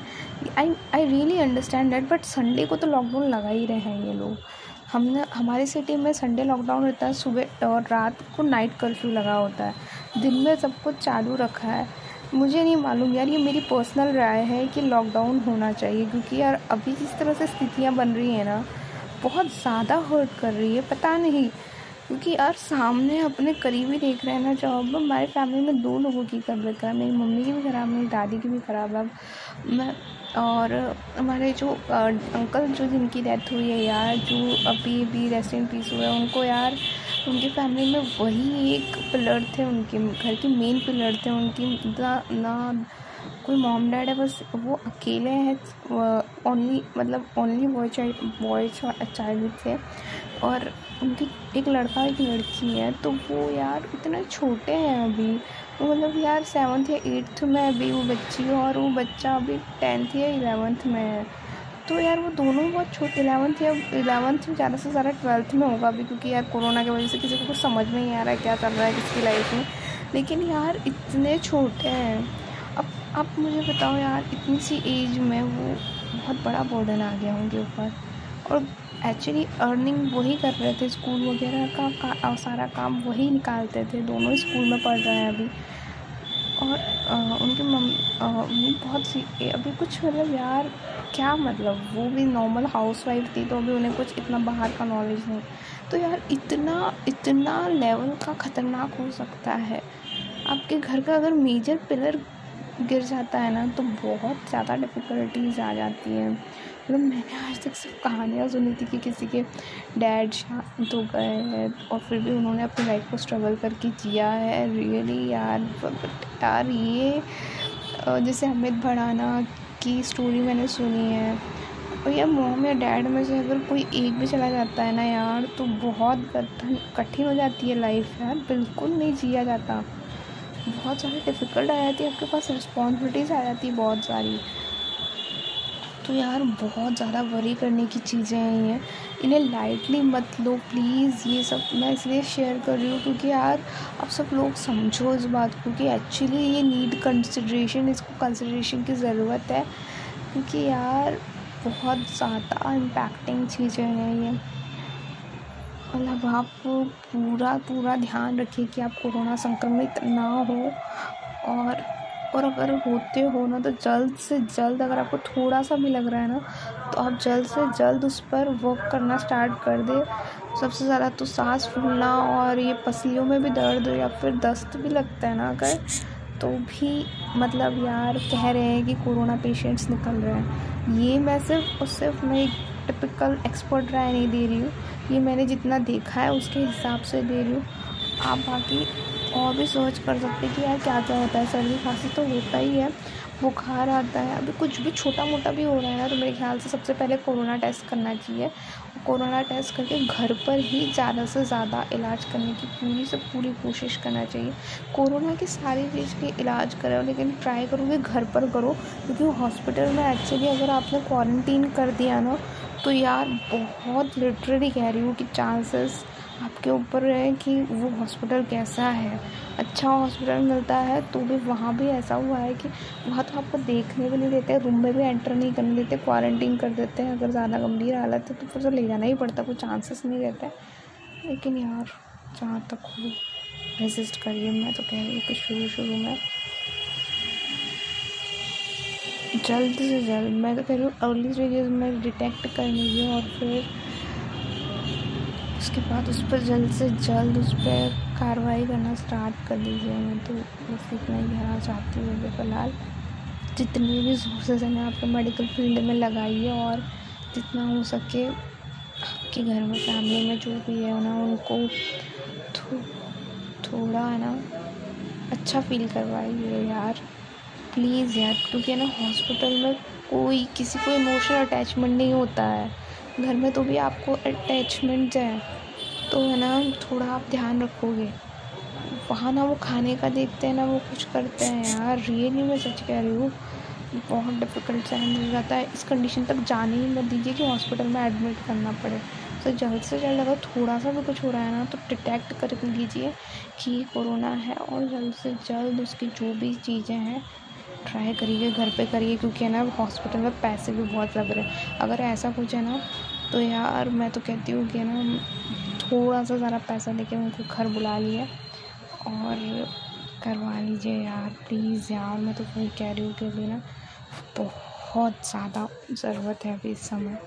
I 0.57 0.73
I 0.93 1.05
really 1.05 1.37
understand 1.39 1.93
that 1.93 2.09
but 2.09 2.21
Sunday 2.21 2.65
को 2.65 2.75
तो 2.75 2.87
लॉकडाउन 2.87 3.23
लगा 3.23 3.49
ही 3.49 3.65
रहे 3.65 3.77
हैं 3.77 4.05
ये 4.05 4.13
लोग। 4.13 4.37
हमने, 4.93 5.23
हमारी 5.33 5.65
सिटी 5.65 5.95
में 5.95 6.11
संडे 6.13 6.43
लॉकडाउन 6.43 6.83
रहता 6.83 7.05
है, 7.05 7.13
सुबह 7.13 7.65
और 7.65 7.81
रात 7.81 8.21
को 8.37 8.43
नाइट 8.43 8.77
कर्फ्यू 8.79 9.11
लगा 9.11 9.33
होता 9.33 9.63
है। 9.63 10.21
दिन 10.21 10.33
में 10.33 10.55
सब 10.55 10.73
कुछ 10.83 10.95
चालू 10.95 11.35
रखा 11.35 11.67
है। 11.67 11.87
मुझे 12.33 12.63
नहीं 12.63 12.75
मालूम 12.75 13.13
यार, 13.15 13.27
ये 13.29 13.37
मेरी 13.37 13.59
पर्सनल 13.69 14.11
राय 14.15 14.41
है 14.45 14.65
कि 14.67 14.81
लॉकडाउन 14.81 15.39
होना 15.39 15.71
चाहिए, 15.71 16.05
क्योंकि 16.05 16.37
यार 16.37 16.59
अभी 16.71 16.91
जिस 16.93 17.17
तरह 17.19 17.33
से 17.33 17.47
स्थितियाँ 17.47 17.93
बन 17.95 18.09
रही 18.09 18.31
हैं 18.31 18.45
ना, 18.45 18.63
बहुत 19.23 19.47
ज़्यादा 19.51 19.95
हर्ट 20.09 20.39
कर 20.39 20.53
रही 20.53 20.75
है, 20.75 20.81
पता 20.89 21.15
नहीं। 21.17 21.49
क्योंकि 22.07 22.31
यार 22.31 22.53
सामने 22.53 23.19
अपने 23.19 23.53
करीबी 23.53 23.97
देख 23.97 24.25
रहे 24.25 24.35
हैं 24.35 24.41
ना, 24.41 24.53
जॉब 24.55 24.95
हमारे 24.95 25.25
फैमिली 25.27 25.61
में 25.61 25.81
दो 25.81 25.97
लोगों 25.99 26.23
की 26.25 26.39
तबीयत 26.39 26.79
खराब, 26.79 26.95
मेरी 26.95 27.11
मम्मी 27.11 27.43
की 27.45 27.51
भी 27.51 27.61
ख़राब, 27.61 27.87
मेरी 27.87 28.07
दादी 28.07 28.39
की 28.39 28.49
भी 28.49 28.59
ख़राब, 28.59 28.95
अब 28.95 29.09
मैं 29.69 29.93
और 30.37 30.73
हमारे 31.17 31.51
जो 31.53 31.69
अंकल 31.91 32.67
जो 32.67 32.85
जिनकी 32.87 33.21
डेथ 33.21 33.51
हुई 33.51 33.69
है 33.69 33.83
यार, 33.83 34.15
जो 34.17 34.37
अभी 34.69 35.01
अभी 35.03 35.27
रेस्ट 35.29 35.53
इन 35.53 35.65
पीस 35.65 35.91
हुए 35.93 36.07
उनको 36.09 36.43
यार 36.43 36.77
उनकी 37.27 37.49
फैमिली 37.49 37.91
में 37.91 38.07
वही 38.19 38.73
एक 38.75 38.95
पिलर 39.11 39.43
थे 39.57 39.63
उनके, 39.63 39.97
घर 39.99 40.35
के 40.35 40.47
मेन 40.47 40.79
पिलर 40.79 41.15
थे 41.25 41.29
उनकी। 41.31 41.93
ना 41.99 42.21
ना, 42.31 42.85
कोई 43.45 43.55
मॉम 43.55 43.89
डैड 43.91 44.09
है, 44.09 44.15
बस 44.15 44.39
वो 44.55 44.79
अकेले 44.87 45.29
हैं 45.29 45.55
ओनली 46.47 46.81
मतलब 46.97 47.29
only 47.37 47.67
boy 47.67 47.89
child 47.89 48.15
boy 48.41 48.69
child 48.69 49.51
थे। 49.65 49.75
और 50.43 50.71
उनकी 51.03 51.27
एक 51.57 51.67
लड़का, 51.67 52.03
एक 52.05 52.19
लड़की 52.21 52.69
है 52.69 52.91
तो 52.93 53.11
वो 53.11 53.49
यार 53.51 53.87
इतने 53.93 54.23
छोटे 54.25 54.73
हैं 54.73 54.99
अभी। 55.03 55.31
वो 55.81 55.93
मतलब 55.93 56.17
यार 56.17 56.43
सेवन्थ 56.43 56.89
या 56.89 56.97
एट्थ 57.07 57.43
में 57.43 57.61
अभी 57.61 57.91
वो 57.91 58.01
बच्ची 58.03 58.43
है 58.43 58.55
और 58.55 58.77
वो 58.77 58.89
बच्चा 58.91 59.35
अभी 59.35 59.57
टेंथ 59.79 60.15
या 60.15 60.27
इलेवेंथ 60.27 60.85
में 60.85 61.01
है। 61.01 61.25
तो 61.89 61.99
यार 61.99 62.19
वो 62.19 62.29
दोनों 62.37 62.71
बहुत 62.71 62.93
छोटे 62.93 63.19
इलेवंथ 63.21 63.61
या 63.61 63.71
इलेवंथ 63.99 64.47
में 64.49 64.55
ज़्यादा 64.55 64.77
से 64.77 64.89
ज़्यादा 64.91 65.11
ट्वेल्थ 65.21 65.53
में 65.55 65.67
होगा 65.67 65.87
अभी 65.87 66.03
क्योंकि 66.03 66.29
यार 66.29 66.43
कोरोना 66.53 66.83
की 66.83 66.89
वजह 66.89 67.07
से 67.07 67.17
किसी 67.17 67.37
को 67.37 67.45
कुछ 67.45 67.57
समझ 67.57 67.85
में 67.87 68.01
नहीं 68.01 68.15
आ 68.15 68.23
रहा 68.23 68.33
है 68.33 68.37
क्या 68.37 68.55
चल 68.55 68.73
रहा 68.73 68.85
है 68.85 68.93
किसकी 68.93 69.21
लाइफ 69.21 69.53
में। 69.53 69.65
लेकिन 70.13 70.41
यार 70.41 70.81
इतने 70.87 71.37
छोटे 71.39 71.89
हैं। 71.89 72.17
अब 72.77 72.85
आप 73.15 73.39
मुझे 73.39 73.61
बताओ 73.61 73.95
यार 73.97 74.25
इतनी 74.33 74.57
सी 74.59 74.75
एज 74.87 75.17
में 75.19 75.41
वो 75.41 75.73
बहुत 76.17 76.43
बड़ा 76.45 76.63
बर्डन 76.73 77.01
आ 77.01 77.11
गया 77.15 77.35
उनके 77.35 77.59
ऊपर। 77.59 77.91
और 78.51 78.67
एक्चुअली 79.05 79.45
अर्निंग 79.61 80.13
वही 80.13 80.35
कर 80.35 80.53
रहे 80.53 80.73
थे 80.73 80.89
स्कूल 80.89 81.27
वगैरह 81.27 81.67
का, 81.75 81.89
का 81.91 82.35
सारा 82.35 82.67
काम 82.75 83.01
वही 83.01 83.29
निकालते 83.31 83.85
थे। 83.93 84.01
दोनों 84.03 84.35
स्कूल 84.35 84.69
में 84.69 84.83
पढ़ 84.83 84.99
रहे 84.99 85.15
हैं 85.15 85.29
अभी। 85.29 85.49
और 86.61 86.77
आ, 87.09 87.15
उनकी 87.35 87.63
मम्मी 87.63 88.71
बहुत 88.83 89.05
सी 89.07 89.19
अभी 89.49 89.71
कुछ 89.77 90.03
मतलब 90.05 90.33
यार 90.35 90.69
क्या 91.17 91.35
मतलब? 91.35 91.79
वो 91.93 92.03
भी 92.09 92.25
नॉर्मल 92.25 92.65
हाउस 92.65 93.05
वाइफ 93.07 93.35
थी 93.35 93.45
तो 93.45 93.57
अभी 93.57 93.71
उन्हें 93.71 93.93
कुछ 93.95 94.17
इतना 94.17 94.39
बाहर 94.39 94.71
का 94.71 94.85
नॉलेज 94.85 95.27
नहीं। 95.27 95.41
तो 95.91 95.97
यार, 95.97 96.21
इतना 96.31 96.93
इतना 97.07 97.67
लेवल 97.69 98.09
का 98.25 98.33
ख़तरनाक 98.35 98.93
हो 98.99 99.09
सकता 99.11 99.53
है। 99.53 99.81
आपके 100.47 100.79
घर 100.79 101.01
का 101.01 101.15
अगर 101.15 101.33
मेजर 101.33 101.77
पिलर 101.89 102.19
गिर 102.81 103.01
जाता 103.03 103.39
है 103.39 103.53
ना 103.53 103.65
तो 103.67 103.83
बहुत 103.83 104.49
ज़्यादा 104.49 104.75
डिफ़िकल्टीज 104.75 105.59
आ 105.59 105.73
जाती 105.73 106.09
हैं। 106.11 106.29
मतलब 106.29 106.99
मैंने 106.99 107.37
आज 107.39 107.63
तक 107.63 107.75
सिर्फ़ 107.75 108.03
कहानियाँ 108.03 108.47
सुनी 108.47 108.73
थी 108.73 108.85
कि 108.85 108.97
किसी 108.99 109.27
के 109.27 109.41
डैड 109.97 110.31
शांत 110.33 110.93
हो 110.93 111.01
गए 111.13 111.25
हैं, 111.25 111.73
और 111.87 111.99
फिर 111.99 112.19
भी 112.19 112.31
उन्होंने 112.31 112.63
अपनी 112.63 112.85
लाइफ 112.85 113.09
को 113.11 113.17
स्ट्रगल 113.17 113.55
करके 113.55 113.89
जिया 114.01 114.29
है। 114.31 114.65
रियली 114.75 115.27
यार 115.29 115.59
बट 115.83 116.43
यार 116.43 116.69
ये 116.69 117.21
जैसे 118.21 118.45
अमित 118.45 118.73
भड़ाना 118.83 119.41
की 119.87 120.01
स्टोरी 120.03 120.39
मैंने 120.41 120.67
सुनी 120.67 121.11
है। 121.13 121.35
और 121.97 122.11
यार 122.13 122.27
मोम 122.27 122.65
या 122.65 122.73
डैड 122.75 123.07
में 123.07 123.23
से 123.25 123.37
अगर 123.39 123.59
कोई 123.59 123.81
एक 123.95 124.19
भी 124.19 124.27
चला 124.27 124.49
जाता 124.49 124.83
है 124.83 124.95
ना 124.95 125.03
यार 125.03 125.47
तो 125.57 125.65
बहुत 125.81 126.31
कठिन 126.97 127.25
हो 127.27 127.33
जाती 127.33 127.69
है 127.69 127.79
लाइफ 127.79 128.21
यार। 128.21 128.35
बिल्कुल 128.47 128.91
नहीं 128.91 129.13
जिया 129.15 129.43
जाता। 129.43 129.83
बहुत 130.67 131.01
सारी 131.01 131.19
डिफ़िकल्ट 131.25 131.71
आ 131.71 131.75
जाती 131.75 132.03
है, 132.03 132.11
आपके 132.13 132.25
पास 132.25 132.49
रिस्पॉन्सिबिलिटीज़ 132.51 133.33
आ 133.33 133.43
जाती 133.43 133.67
है 133.67 133.75
बहुत 133.75 134.03
सारी। 134.05 134.37
तो 136.07 136.13
यार, 136.13 136.43
बहुत 136.61 136.95
ज़्यादा 136.95 137.21
वरी 137.33 137.53
करने 137.55 137.85
की 137.85 137.99
चीज़ें 137.99 138.37
हैं 138.37 138.69
ये। 138.69 138.79
इन्हें 139.23 139.39
लाइटली 139.41 140.01
मत 140.01 140.39
लो 140.41 140.55
प्लीज़ 140.71 141.27
ये 141.27 141.43
सब 141.43 141.61
मैं 141.75 141.91
इसलिए 141.93 142.21
शेयर 142.23 142.59
कर 142.65 142.77
रही 142.77 142.91
हूँ 142.91 142.99
क्योंकि 143.03 143.27
यार 143.27 143.59
अब 144.01 144.07
सब 144.09 144.29
लोग 144.33 144.53
समझो 144.55 145.13
इस 145.15 145.25
बात 145.27 145.53
को 145.63 145.71
कि 145.77 145.87
एक्चुअली 145.93 146.43
ये 146.45 146.61
नीड 146.63 147.01
कंसिड्रेशन 147.03 147.89
इसको 147.89 148.19
कंसिड्रेशन 148.21 148.83
की 148.83 148.93
ज़रूरत 148.95 149.51
है। 149.51 149.63
क्योंकि 150.33 150.57
यार 150.59 151.17
बहुत 151.65 151.97
ज़्यादा 152.17 152.73
इम्पैक्टिंग 152.73 153.47
चीज़ें 153.47 153.83
हैं 153.83 154.13
ये। 154.15 154.31
मतलब 155.89 156.25
आप 156.35 156.49
पूरा 156.65 157.57
पूरा 157.67 157.95
ध्यान 157.95 158.39
रखिए 158.39 158.65
कि 158.65 158.81
आप 158.81 158.95
कोरोना 159.01 159.35
संक्रमित 159.37 160.03
ना 160.03 160.27
हो 160.49 160.71
और 161.53 161.83
और 162.35 162.43
अगर 162.43 162.73
होते 162.85 163.21
हो 163.23 163.45
ना 163.47 163.59
तो 163.59 163.71
जल्द 163.73 164.15
से 164.19 164.39
जल्द 164.39 164.81
अगर 164.81 164.99
आपको 164.99 165.17
थोड़ा 165.27 165.61
सा 165.63 165.75
भी 165.75 165.89
लग 165.89 166.07
रहा 166.07 166.21
है 166.21 166.27
ना 166.27 166.39
तो 166.87 167.01
आप 167.01 167.19
जल्द 167.21 167.45
से 167.47 167.65
जल्द 167.77 168.05
उस 168.05 168.19
पर 168.31 168.49
वर्क 168.63 168.89
करना 168.91 169.17
स्टार्ट 169.17 169.53
कर 169.63 169.81
दे। 169.81 170.03
सबसे 170.61 170.85
ज़्यादा 170.85 171.09
तो 171.09 171.25
सांस 171.25 171.67
फूलना 171.67 172.13
और 172.19 172.59
ये 172.59 172.73
पसलियों 172.85 173.25
में 173.25 173.41
भी 173.43 173.49
दर्द 173.51 173.87
हो 173.87 173.93
या 173.93 174.07
फिर 174.21 174.35
दस्त 174.45 174.77
भी 174.77 174.89
लगता 174.89 175.27
है 175.27 175.35
ना 175.37 175.49
अगर 175.49 175.79
तो 176.41 176.47
भी 176.47 176.89
मतलब 177.37 177.83
यार 177.85 178.17
कह 178.31 178.49
रहे 178.49 178.63
हैं 178.63 178.85
कि 178.85 178.93
कोरोना 178.95 179.35
पेशेंट्स 179.43 179.89
निकल 179.89 180.15
रहे 180.15 180.33
हैं। 180.33 180.99
ये 180.99 181.17
मैं 181.19 181.39
सिर्फ़ 181.39 181.81
और 181.81 181.87
सिर्फ़ 181.87 182.25
मैं 182.25 182.43
एक 182.43 182.51
टिपिकल 182.87 183.37
एक्सपर्ट 183.47 183.91
राय 183.91 184.11
नहीं 184.11 184.27
दे 184.27 184.45
रही 184.47 184.59
हूँ। 184.59 184.71
ये 185.11 185.19
मैंने 185.19 185.45
जितना 185.45 185.79
देखा 185.85 186.21
है 186.21 186.31
उसके 186.33 186.59
हिसाब 186.59 187.01
से 187.01 187.21
दे 187.21 187.41
रही 187.43 187.53
हूँ। 187.53 187.65
आप 188.25 188.37
बाकी 188.37 188.85
और 189.37 189.55
भी 189.55 189.65
सोच 189.67 189.99
कर 189.99 190.19
सकते 190.19 190.45
हैं 190.45 190.55
कि 190.55 190.61
यार 190.61 190.79
क्या 190.79 190.99
क्या 191.01 191.17
होता 191.17 191.39
है। 191.39 191.45
सर्दी 191.45 191.77
खांसी 191.83 192.09
तो 192.15 192.23
होता 192.27 192.57
ही 192.57 192.75
है। 192.75 192.89
बुखार 193.41 193.89
आता 193.89 194.19
है। 194.19 194.37
अभी 194.37 194.51
कुछ 194.59 194.79
भी 194.81 194.91
छोटा 194.91 195.25
मोटा 195.25 195.51
भी 195.51 195.63
हो 195.63 195.77
रहा 195.79 195.91
है 195.91 196.07
तो 196.09 196.15
मेरे 196.15 196.31
ख्याल 196.33 196.59
से 196.59 196.69
सबसे 196.69 196.93
पहले 196.93 197.17
कोरोना 197.17 197.55
टेस्ट 197.57 197.85
करना 197.89 198.13
चाहिए। 198.15 198.49
कोरोना 199.05 199.41
टेस्ट 199.41 199.75
करके 199.75 199.99
घर 200.05 200.33
पर 200.47 200.59
ही 200.59 200.79
ज़्यादा 200.93 201.25
से 201.25 201.43
ज़्यादा 201.45 201.85
इलाज 201.93 202.25
करने 202.25 202.53
की 202.53 202.67
पूरी 202.69 203.05
से 203.05 203.17
पूरी 203.17 203.49
कोशिश 203.63 203.97
करना 204.03 204.25
चाहिए। 204.25 204.53
कोरोना 204.95 205.35
की 205.35 205.47
सारी 205.47 205.83
चीज़ 205.89 206.15
के 206.21 206.33
इलाज 206.41 206.73
करो, 206.81 207.01
लेकिन 207.01 207.31
ट्राई 207.41 207.67
करोगे 207.67 207.97
घर 207.97 208.23
पर 208.33 208.49
करो। 208.51 208.75
क्योंकि 209.05 209.23
हॉस्पिटल 209.39 209.93
में 209.93 210.03
एक्चुअली 210.11 210.47
अगर 210.47 210.69
आपने 210.71 210.99
क्वारंटीन 211.01 211.69
कर 211.71 211.91
दिया 211.93 212.19
ना 212.19 212.37
तो 212.83 212.91
यार 212.91 213.27
बहुत 213.53 214.17
लिटरली 214.17 214.69
कह 214.71 214.89
रही 214.89 215.01
हूँ 215.01 215.13
कि 215.15 215.25
चांसेस 215.25 216.03
आपके 216.43 216.69
ऊपर 216.69 217.05
है 217.05 217.31
कि 217.35 217.55
वो 217.61 217.89
हॉस्पिटल 217.89 218.43
कैसा 218.49 218.87
है? 218.89 219.19
अच्छा 219.59 219.89
हॉस्पिटल 219.89 220.41
मिलता 220.43 220.77
है 220.79 221.01
तो 221.11 221.19
भी 221.19 221.37
वहाँ 221.45 221.75
भी 221.77 221.87
ऐसा 221.89 222.15
हुआ 222.15 222.37
है 222.37 222.53
कि 222.53 222.69
वहाँ 223.07 223.23
तो 223.23 223.37
आपको 223.37 223.57
देखने 223.57 224.09
भी 224.09 224.17
नहीं 224.17 224.29
देते 224.29 224.57
रूम 224.59 224.81
में 224.83 224.93
भी 224.93 225.03
एंटर 225.03 225.35
नहीं 225.35 225.53
करने 225.53 225.75
देते 225.75 225.97
क्वारंटीन 225.97 226.57
कर 226.57 226.69
देते 226.71 227.03
हैं, 227.03 227.17
अगर 227.17 227.31
ज़्यादा 227.31 227.59
गंभीर 227.59 227.95
हालत 227.95 228.29
है 228.29 228.35
तो 228.35 228.47
फिर 228.47 228.63
तो 228.63 228.69
ले 228.69 228.87
जाना 228.87 229.05
ही 229.05 229.13
पड़ता, 229.15 229.43
कोई 229.43 229.55
चांसेस 229.55 230.05
नहीं 230.05 230.19
रहते 230.19 230.47
लेकिन 231.25 231.57
यार, 231.57 231.85
जहाँ 232.39 232.59
तक 232.71 232.85
हो 232.89 233.09
रेजिस्ट 233.79 234.21
करिए, 234.21 234.51
मैं 234.53 234.73
तो 234.73 234.83
कह 234.83 234.97
रही 234.97 235.13
हूँ 235.13 235.21
कि 235.27 235.33
शुरू 235.35 235.67
शुरू 235.69 235.95
में। 235.95 236.17
जल्द 239.37 239.75
से 239.75 240.01
जल्द, 240.03 240.33
मैं 240.35 240.55
तो 240.55 240.63
कह 240.63 240.75
रही 240.75 240.83
हूँ 240.83 240.91
अर्ली 241.03 241.33
स्टेजेस 241.33 241.67
में 241.69 242.01
डिटेक्ट 242.01 242.47
कर 242.55 242.65
लीजिए 242.65 243.13
और 243.15 243.21
फिर 243.39 243.63
उसके 245.67 245.81
बाद 245.81 246.09
उस 246.09 246.21
पर 246.23 246.39
जल्द 246.39 246.71
से 246.71 246.89
जल्द 246.89 247.37
उस 247.37 247.53
पर 247.53 247.95
कार्रवाई 248.19 248.65
करना 248.65 248.93
स्टार्ट 248.95 249.47
कर 249.47 249.57
दीजिए। 249.57 249.93
मैं 249.93 250.17
तो 250.25 250.33
बस 250.33 250.93
इतना 250.93 251.15
ही 251.17 251.23
कहना 251.23 251.57
चाहती 251.59 251.99
हूँ 251.99 252.09
अभी 252.09 252.29
फ़िलहाल। 252.37 252.71
जितनी 253.57 253.87
भी 253.87 254.09
रिसोर्सेज 254.09 254.63
हैं 254.63 254.85
आपके 254.85 255.07
मेडिकल 255.07 255.47
फ़ील्ड 255.47 255.79
में 255.79 255.93
लगाइए 255.93 256.51
और 256.51 256.83
जितना 257.35 257.65
हो 257.67 257.83
सके 257.83 258.25
आपके 258.27 259.43
घर 259.43 259.61
में 259.61 259.77
फैमिली 259.77 260.29
में 260.29 260.39
जो 260.39 260.51
भी 260.67 260.83
है 260.83 261.01
ना 261.03 261.15
उनको 261.23 261.57
थो, 262.55 262.79
थोड़ा 263.67 264.05
है 264.05 264.19
ना 264.19 264.31
अच्छा 265.31 265.61
फील 265.61 265.87
करवाइए 265.87 266.63
यार। 266.69 267.01
प्लीज़ 267.73 268.17
यार 268.19 268.33
क्योंकि 268.51 268.71
है 268.71 268.77
ना 268.77 268.85
हॉस्पिटल 269.01 269.63
में 269.63 269.75
कोई 270.09 270.43
किसी 270.57 270.79
को 270.79 270.91
इमोशनल 270.91 271.45
अटैचमेंट 271.45 271.97
नहीं 271.97 272.13
होता 272.13 272.43
है। 272.43 272.71
घर 273.19 273.33
में 273.33 273.51
तो 273.51 273.63
भी 273.63 273.77
आपको 273.77 274.13
अटैचमेंट 274.13 275.15
है। 275.15 275.56
तो 276.11 276.21
है 276.21 276.35
ना, 276.37 276.49
थोड़ा 276.81 277.05
आप 277.13 277.25
ध्यान 277.31 277.61
रखोगे। 277.61 278.11
वहाँ 279.09 279.31
ना 279.31 279.43
वो 279.43 279.55
खाने 279.55 279.95
का 279.95 280.09
देखते 280.09 280.47
हैं 280.47 280.53
ना 280.53 280.65
वो 280.65 280.77
कुछ 280.89 281.03
करते 281.05 281.45
हैं 281.45 281.67
यार। 281.69 281.97
रियली 281.99 282.43
मैं 282.43 282.57
सच 282.57 282.81
कह 282.81 282.99
रही 282.99 283.11
हूँ, 283.11 283.31
बहुत 284.09 284.33
डिफ़िकल्ट 284.35 284.87
सहन 284.87 285.15
हो 285.15 285.31
जाता 285.31 285.55
है। 285.55 285.63
इस 285.73 285.83
कंडीशन 285.83 286.25
तक 286.25 286.43
जाने 286.47 286.77
ही 286.77 286.87
मत 286.89 287.05
दीजिए 287.05 287.33
कि 287.33 287.43
हॉस्पिटल 287.43 287.87
में 287.87 288.01
एडमिट 288.01 288.39
करना 288.47 288.71
पड़े। 288.83 288.99
तो 289.43 289.51
जल्द 289.53 289.81
से 289.81 289.99
जल्द 289.99 290.19
अगर 290.21 290.35
थोड़ा 290.45 290.77
सा 290.79 290.91
भी 290.91 291.03
कुछ 291.03 291.23
हो 291.23 291.31
रहा 291.31 291.41
है 291.41 291.51
ना 291.51 291.63
तो 291.65 291.77
डिटेक्ट 291.89 292.33
कर 292.39 292.57
लीजिए 292.65 293.13
कि 293.59 293.81
कोरोना 293.93 294.33
है 294.45 294.55
और 294.55 294.87
जल्द 294.89 295.13
से 295.13 295.33
जल्द 295.47 295.81
उसकी 295.81 296.07
जो 296.17 296.33
भी 296.35 296.53
चीज़ें 296.57 296.95
हैं 296.95 297.21
ट्राई 297.87 298.13
करिए, 298.13 298.49
घर 298.51 298.69
पे 298.77 298.85
करिए। 298.85 299.17
क्योंकि 299.17 299.43
है 299.45 299.51
ना 299.51 299.61
हॉस्पिटल 299.79 300.19
में 300.19 300.31
पैसे 300.41 300.71
भी 300.71 300.83
बहुत 300.83 301.17
लग 301.17 301.31
रहे 301.31 301.43
हैं। 301.43 301.77
अगर 301.81 302.01
ऐसा 302.03 302.31
कुछ 302.31 302.55
है 302.55 302.61
ना 302.63 302.79
तो 303.31 303.41
यार 303.41 303.89
मैं 303.91 304.09
तो 304.11 304.21
कहती 304.21 304.51
हूँ 304.51 304.67
कि 304.67 304.83
ना 304.83 305.01
थोड़ा 305.91 306.23
सा 306.23 306.37
ज़रा 306.37 306.57
पैसा 306.67 306.91
लेके 306.91 307.15
उनको 307.15 307.43
घर 307.55 307.67
बुला 307.73 307.97
लिया। 307.97 308.23
और 309.07 309.35
करवा 310.23 310.59
लीजिए 310.59 310.93
यार, 311.03 311.29
प्लीज़ 311.47 311.91
यार, 311.93 312.17
मैं 312.17 312.33
तो 312.35 312.43
वही 312.43 312.67
कह 312.77 312.91
रही 312.91 313.05
हूँ 313.05 313.13
कि 313.13 313.25
अभी 313.25 313.47
ना 313.47 313.61
बहुत 314.37 315.29
ज़्यादा 315.29 315.67
ज़रूरत 315.91 316.45
है 316.45 316.53
अभी 316.53 316.71
इस 316.71 316.89
समय। 316.89 317.17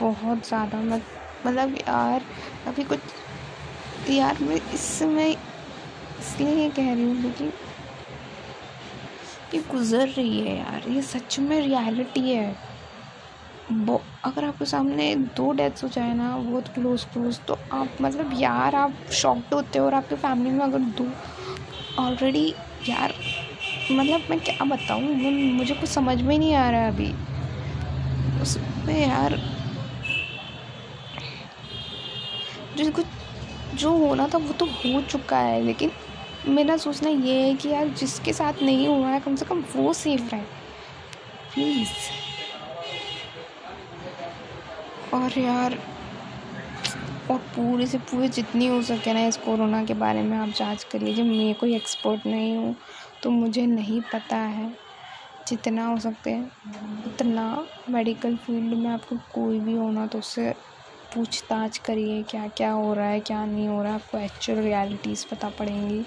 बहुत 0.00 0.46
ज़्यादा, 0.48 0.80
मत 0.82 1.02
मतलब 1.46 1.74
यार, 1.78 2.22
अभी 2.68 2.84
कुछ, 2.84 3.00
यार 4.10 4.38
मैं 4.40 4.56
इस 4.74 4.80
समय 4.98 5.30
इसलिए 5.30 6.68
कह 6.70 6.92
रही 6.94 7.04
हूँ 7.04 7.20
क्योंकि 7.22 7.44
ये 9.56 9.62
गुज़र 9.70 10.06
रही 10.08 10.40
है 10.40 10.56
यार, 10.58 10.88
ये 10.88 11.02
सच 11.02 11.38
में 11.38 11.60
रियलिटी 11.60 12.28
है। 12.30 12.69
अगर 13.70 14.44
आपके 14.44 14.64
सामने 14.64 15.14
दो 15.36 15.50
डेथ्स 15.52 15.84
हो 15.84 15.88
जाए 15.88 16.14
ना 16.14 16.36
बहुत 16.36 16.68
क्लोज 16.68 17.04
क्लोज 17.12 17.38
तो 17.48 17.58
आप 17.72 17.96
मतलब 18.00 18.30
यार, 18.40 18.74
आप 18.74 18.94
शॉक्ड 19.12 19.54
होते 19.54 19.78
हो 19.78 19.84
और 19.86 19.94
आपके 19.94 20.14
फैमिली 20.16 20.50
में 20.50 20.64
अगर 20.64 20.78
दो 20.78 21.06
ऑलरेडी 21.98 22.46
यार 22.88 23.14
मतलब 23.90 24.26
मैं 24.30 24.38
क्या 24.40 24.64
बताऊँ 24.64 25.02
मुझे 25.02 25.74
कुछ 25.74 25.88
समझ 25.88 26.20
में 26.22 26.38
नहीं 26.38 26.54
आ 26.54 26.68
रहा 26.70 26.80
है 26.80 26.92
अभी। 26.92 27.12
उसमें 28.42 29.00
यार 29.06 29.38
जो 32.76 32.90
कुछ, 32.92 33.06
जो 33.74 33.90
होना 33.98 34.28
था 34.34 34.38
वो 34.38 34.52
तो 34.52 34.66
हो 34.66 35.00
चुका 35.02 35.38
है, 35.38 35.60
लेकिन 35.62 35.90
मेरा 36.48 36.76
सोचना 36.76 37.10
ये 37.10 37.40
है 37.42 37.54
कि 37.54 37.68
यार, 37.68 37.88
जिसके 37.90 38.32
साथ 38.32 38.62
नहीं 38.62 38.86
हुआ 38.88 39.08
है, 39.08 39.20
कम 39.20 39.36
से 39.36 39.44
कम 39.44 39.64
वो 39.76 39.92
सेफ़ 39.92 40.30
रहे। 40.30 40.42
प्लीज़ 41.54 41.88
और 45.14 45.38
यार, 45.38 45.78
और 47.30 47.38
पूरे 47.56 47.86
से 47.86 47.98
पूरे 48.00 48.28
जितनी 48.28 48.66
हो 48.66 48.80
सके 48.82 49.12
ना 49.14 49.20
इस 49.26 49.36
कोरोना 49.36 49.84
के 49.84 49.94
बारे 49.94 50.22
में 50.22 50.36
आप 50.38 50.48
जाँच 50.48 50.84
कर 50.84 51.00
लीजिए 51.00 51.24
मैं 51.24 51.54
कोई 51.54 51.74
एक्सपर्ट 51.76 52.26
नहीं 52.26 52.56
हूँ 52.56 52.74
तो 53.22 53.30
मुझे 53.30 53.66
नहीं 53.66 54.00
पता 54.12 54.36
है 54.36 54.70
जितना 55.48 55.86
हो 55.86 55.96
सकते 55.98 56.30
हैं। 56.30 56.50
उतना 57.06 57.44
मेडिकल 57.90 58.36
फ़ील्ड 58.36 58.74
में 58.74 58.90
आपको 58.90 59.16
कोई 59.34 59.58
भी 59.60 59.74
होना 59.74 60.06
तो 60.06 60.18
उससे 60.18 60.50
पूछताछ 61.14 61.78
करिए 61.78 62.22
क्या 62.22 62.46
क्या 62.48 62.70
हो 62.72 62.92
रहा 62.94 63.06
है, 63.06 63.20
क्या 63.20 63.44
नहीं 63.44 63.68
हो 63.68 63.82
रहा। 63.82 63.92
है 63.92 63.98
आपको 63.98 64.18
एक्चुअल 64.18 64.58
रियलिटीज़ 64.58 65.26
पता 65.30 65.48
पड़ेंगी। 65.48 66.04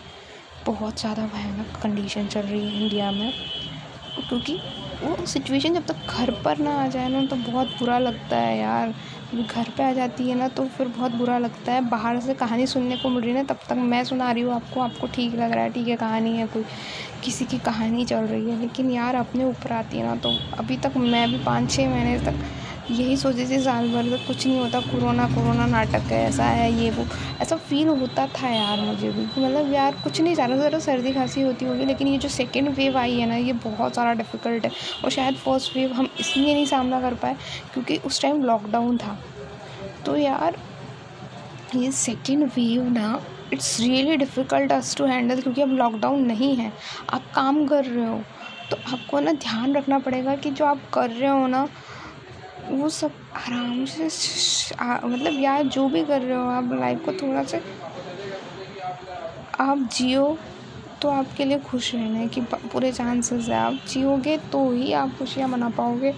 बहुत 0.65 1.00
ज़्यादा 1.00 1.25
भयानक 1.27 1.79
कंडीशन 1.83 2.27
चल 2.27 2.41
रही 2.41 2.67
है 2.67 2.83
इंडिया 2.83 3.12
में। 3.12 3.31
क्योंकि 4.20 4.60
वो 5.03 5.25
सिचुएशन 5.25 5.74
जब 5.74 5.86
तक 5.86 6.13
घर 6.15 6.32
पर 6.46 6.58
ना 6.58 6.75
आ 6.84 6.88
जाए 6.88 7.08
ना 7.10 7.25
तो 7.25 7.36
बहुत 7.51 7.67
बुरा 7.79 7.98
लगता 8.00 8.38
है 8.38 8.58
यार। 8.58 8.93
घर 9.34 9.70
पे 9.77 9.84
आ 9.84 9.91
जाती 9.93 10.29
है 10.29 10.36
ना 10.36 10.48
तो 10.48 10.65
फिर 10.67 10.88
बहुत 10.88 11.12
बुरा 11.12 11.38
लगता 11.38 11.72
है। 11.72 11.82
बाहर 11.89 12.20
से 12.20 12.34
कहानी 12.34 12.67
सुनने 12.67 12.98
को 12.98 13.10
मिल 13.10 13.24
रही 13.24 13.32
है 13.32 13.38
ना, 13.38 13.43
तब 13.43 13.60
तक 13.70 13.75
मैं 13.75 14.03
सुना 14.03 14.32
रही 14.32 14.43
हूँ 14.43 14.53
आपको 14.53 14.79
आपको 14.79 15.08
ठीक 15.08 15.36
लग 15.36 15.51
रहा 15.51 15.63
है, 15.63 15.70
ठीक 15.70 15.88
है, 15.88 15.96
कहानी 15.96 16.36
है 16.38 16.48
कोई। 16.48 16.65
किसी 17.24 17.46
की 17.46 17.58
कहानी 17.60 18.05
चल 18.05 18.25
रही 18.25 18.50
है, 18.50 18.60
लेकिन 18.62 18.91
यार 18.91 19.15
अपने 19.15 19.43
ऊपर 19.43 19.72
आती 19.72 19.98
है 19.98 20.05
ना 20.05 20.15
तो 20.15 20.38
अभी 20.60 20.77
तक 20.77 20.98
मैं 20.98 21.29
भी 21.32 21.38
पाँच 21.46 21.72
छः 21.72 21.89
महीने 21.89 22.20
तक 22.20 22.43
यही 22.91 23.15
सोचती 23.17 23.45
थी 23.49 23.59
साल 23.63 23.87
भर 23.91 24.03
में 24.03 24.25
कुछ 24.25 24.45
नहीं 24.45 24.59
होता, 24.59 24.79
कोरोना 24.81 25.27
कोरोना 25.27 25.65
नाटक 25.65 26.11
है, 26.11 26.17
ऐसा 26.27 26.45
है, 26.45 26.71
ये 26.73 26.89
वो। 26.91 27.05
ऐसा 27.41 27.55
फील 27.57 27.87
होता 27.89 28.25
था 28.35 28.49
यार 28.49 28.81
मुझे 28.81 29.09
भी 29.09 29.21
मतलब 29.21 29.71
यार 29.73 29.95
कुछ 30.03 30.19
नहीं 30.21 30.33
ज़्यादा 30.35 30.53
से 30.53 30.59
ज़्यादा 30.59 30.79
सर्दी 30.79 31.11
खांसी 31.13 31.41
होती 31.41 31.65
होगी, 31.65 31.85
लेकिन 31.85 32.07
ये 32.07 32.17
जो 32.17 32.29
सेकेंड 32.29 32.69
वेव 32.69 32.97
आई 32.97 33.19
है 33.19 33.25
ना, 33.25 33.35
ये 33.35 33.53
बहुत 33.55 33.93
ज़्यादा 33.93 34.13
डिफ़िकल्ट 34.13 34.65
है। 34.65 34.71
और 35.03 35.11
शायद 35.11 35.35
फ़र्स्ट 35.35 35.75
वेव 35.75 35.93
हम 35.93 36.09
इसलिए 36.19 36.53
नहीं 36.53 36.65
सामना 36.65 37.01
कर 37.01 37.13
पाए 37.13 37.35
क्योंकि 37.73 37.97
उस 37.97 38.21
टाइम 38.21 38.43
लॉकडाउन 38.43 38.97
था। 38.97 39.17
तो 40.05 40.15
यार, 40.17 40.55
ये 41.75 41.91
सेकेंड 41.93 42.43
वेव 42.47 42.89
ना 42.91 43.19
it's 43.53 43.79
really 43.79 44.17
difficult 44.17 44.71
us 44.71 44.95
to 44.97 45.05
handle 45.05 45.41
क्योंकि 45.41 45.61
अब 45.61 45.71
लॉकडाउन 45.71 46.25
नहीं 46.25 46.55
है। 46.55 46.71
आप 47.13 47.31
काम 47.35 47.65
कर 47.67 47.85
रहे 47.85 48.07
हो 48.07 48.21
तो 48.71 48.77
आपको 48.93 49.19
ना 49.19 49.31
ध्यान 49.33 49.75
रखना 49.75 49.99
पड़ेगा 49.99 50.35
कि 50.35 50.51
जो 50.51 50.65
आप 50.65 50.81
कर 50.93 51.09
रहे 51.09 51.29
हो 51.29 51.47
ना 51.47 51.67
वो 52.63 52.89
सब 52.91 53.12
आराम 53.38 53.86
से 53.86 54.05
मतलब 55.05 55.39
यार 55.41 55.63
जो 55.65 55.88
भी 55.89 56.03
कर 56.05 56.22
रहे 56.22 56.38
हो 56.38 56.50
आप 56.50 56.70
लाइफ 56.74 57.05
को 57.05 57.13
थोड़ा 57.13 57.43
सा, 57.43 57.60
आप 59.62 59.89
जियो 59.93 60.38
तो 61.01 61.10
आपके 61.10 61.46
लिए 61.46 61.60
खुश 61.62 61.93
रहना 61.96 62.20
है 62.20 62.27
कि 62.27 62.41
पूरे 62.41 62.91
चांसेस 62.91 63.48
है। 63.50 63.55
आप 63.55 63.79
जियोगे 63.89 64.38
तो 64.51 64.70
ही 64.72 64.91
आप 64.93 65.17
खुशियाँ 65.17 65.48
मना 65.50 65.70
पाओगे। 65.70 66.13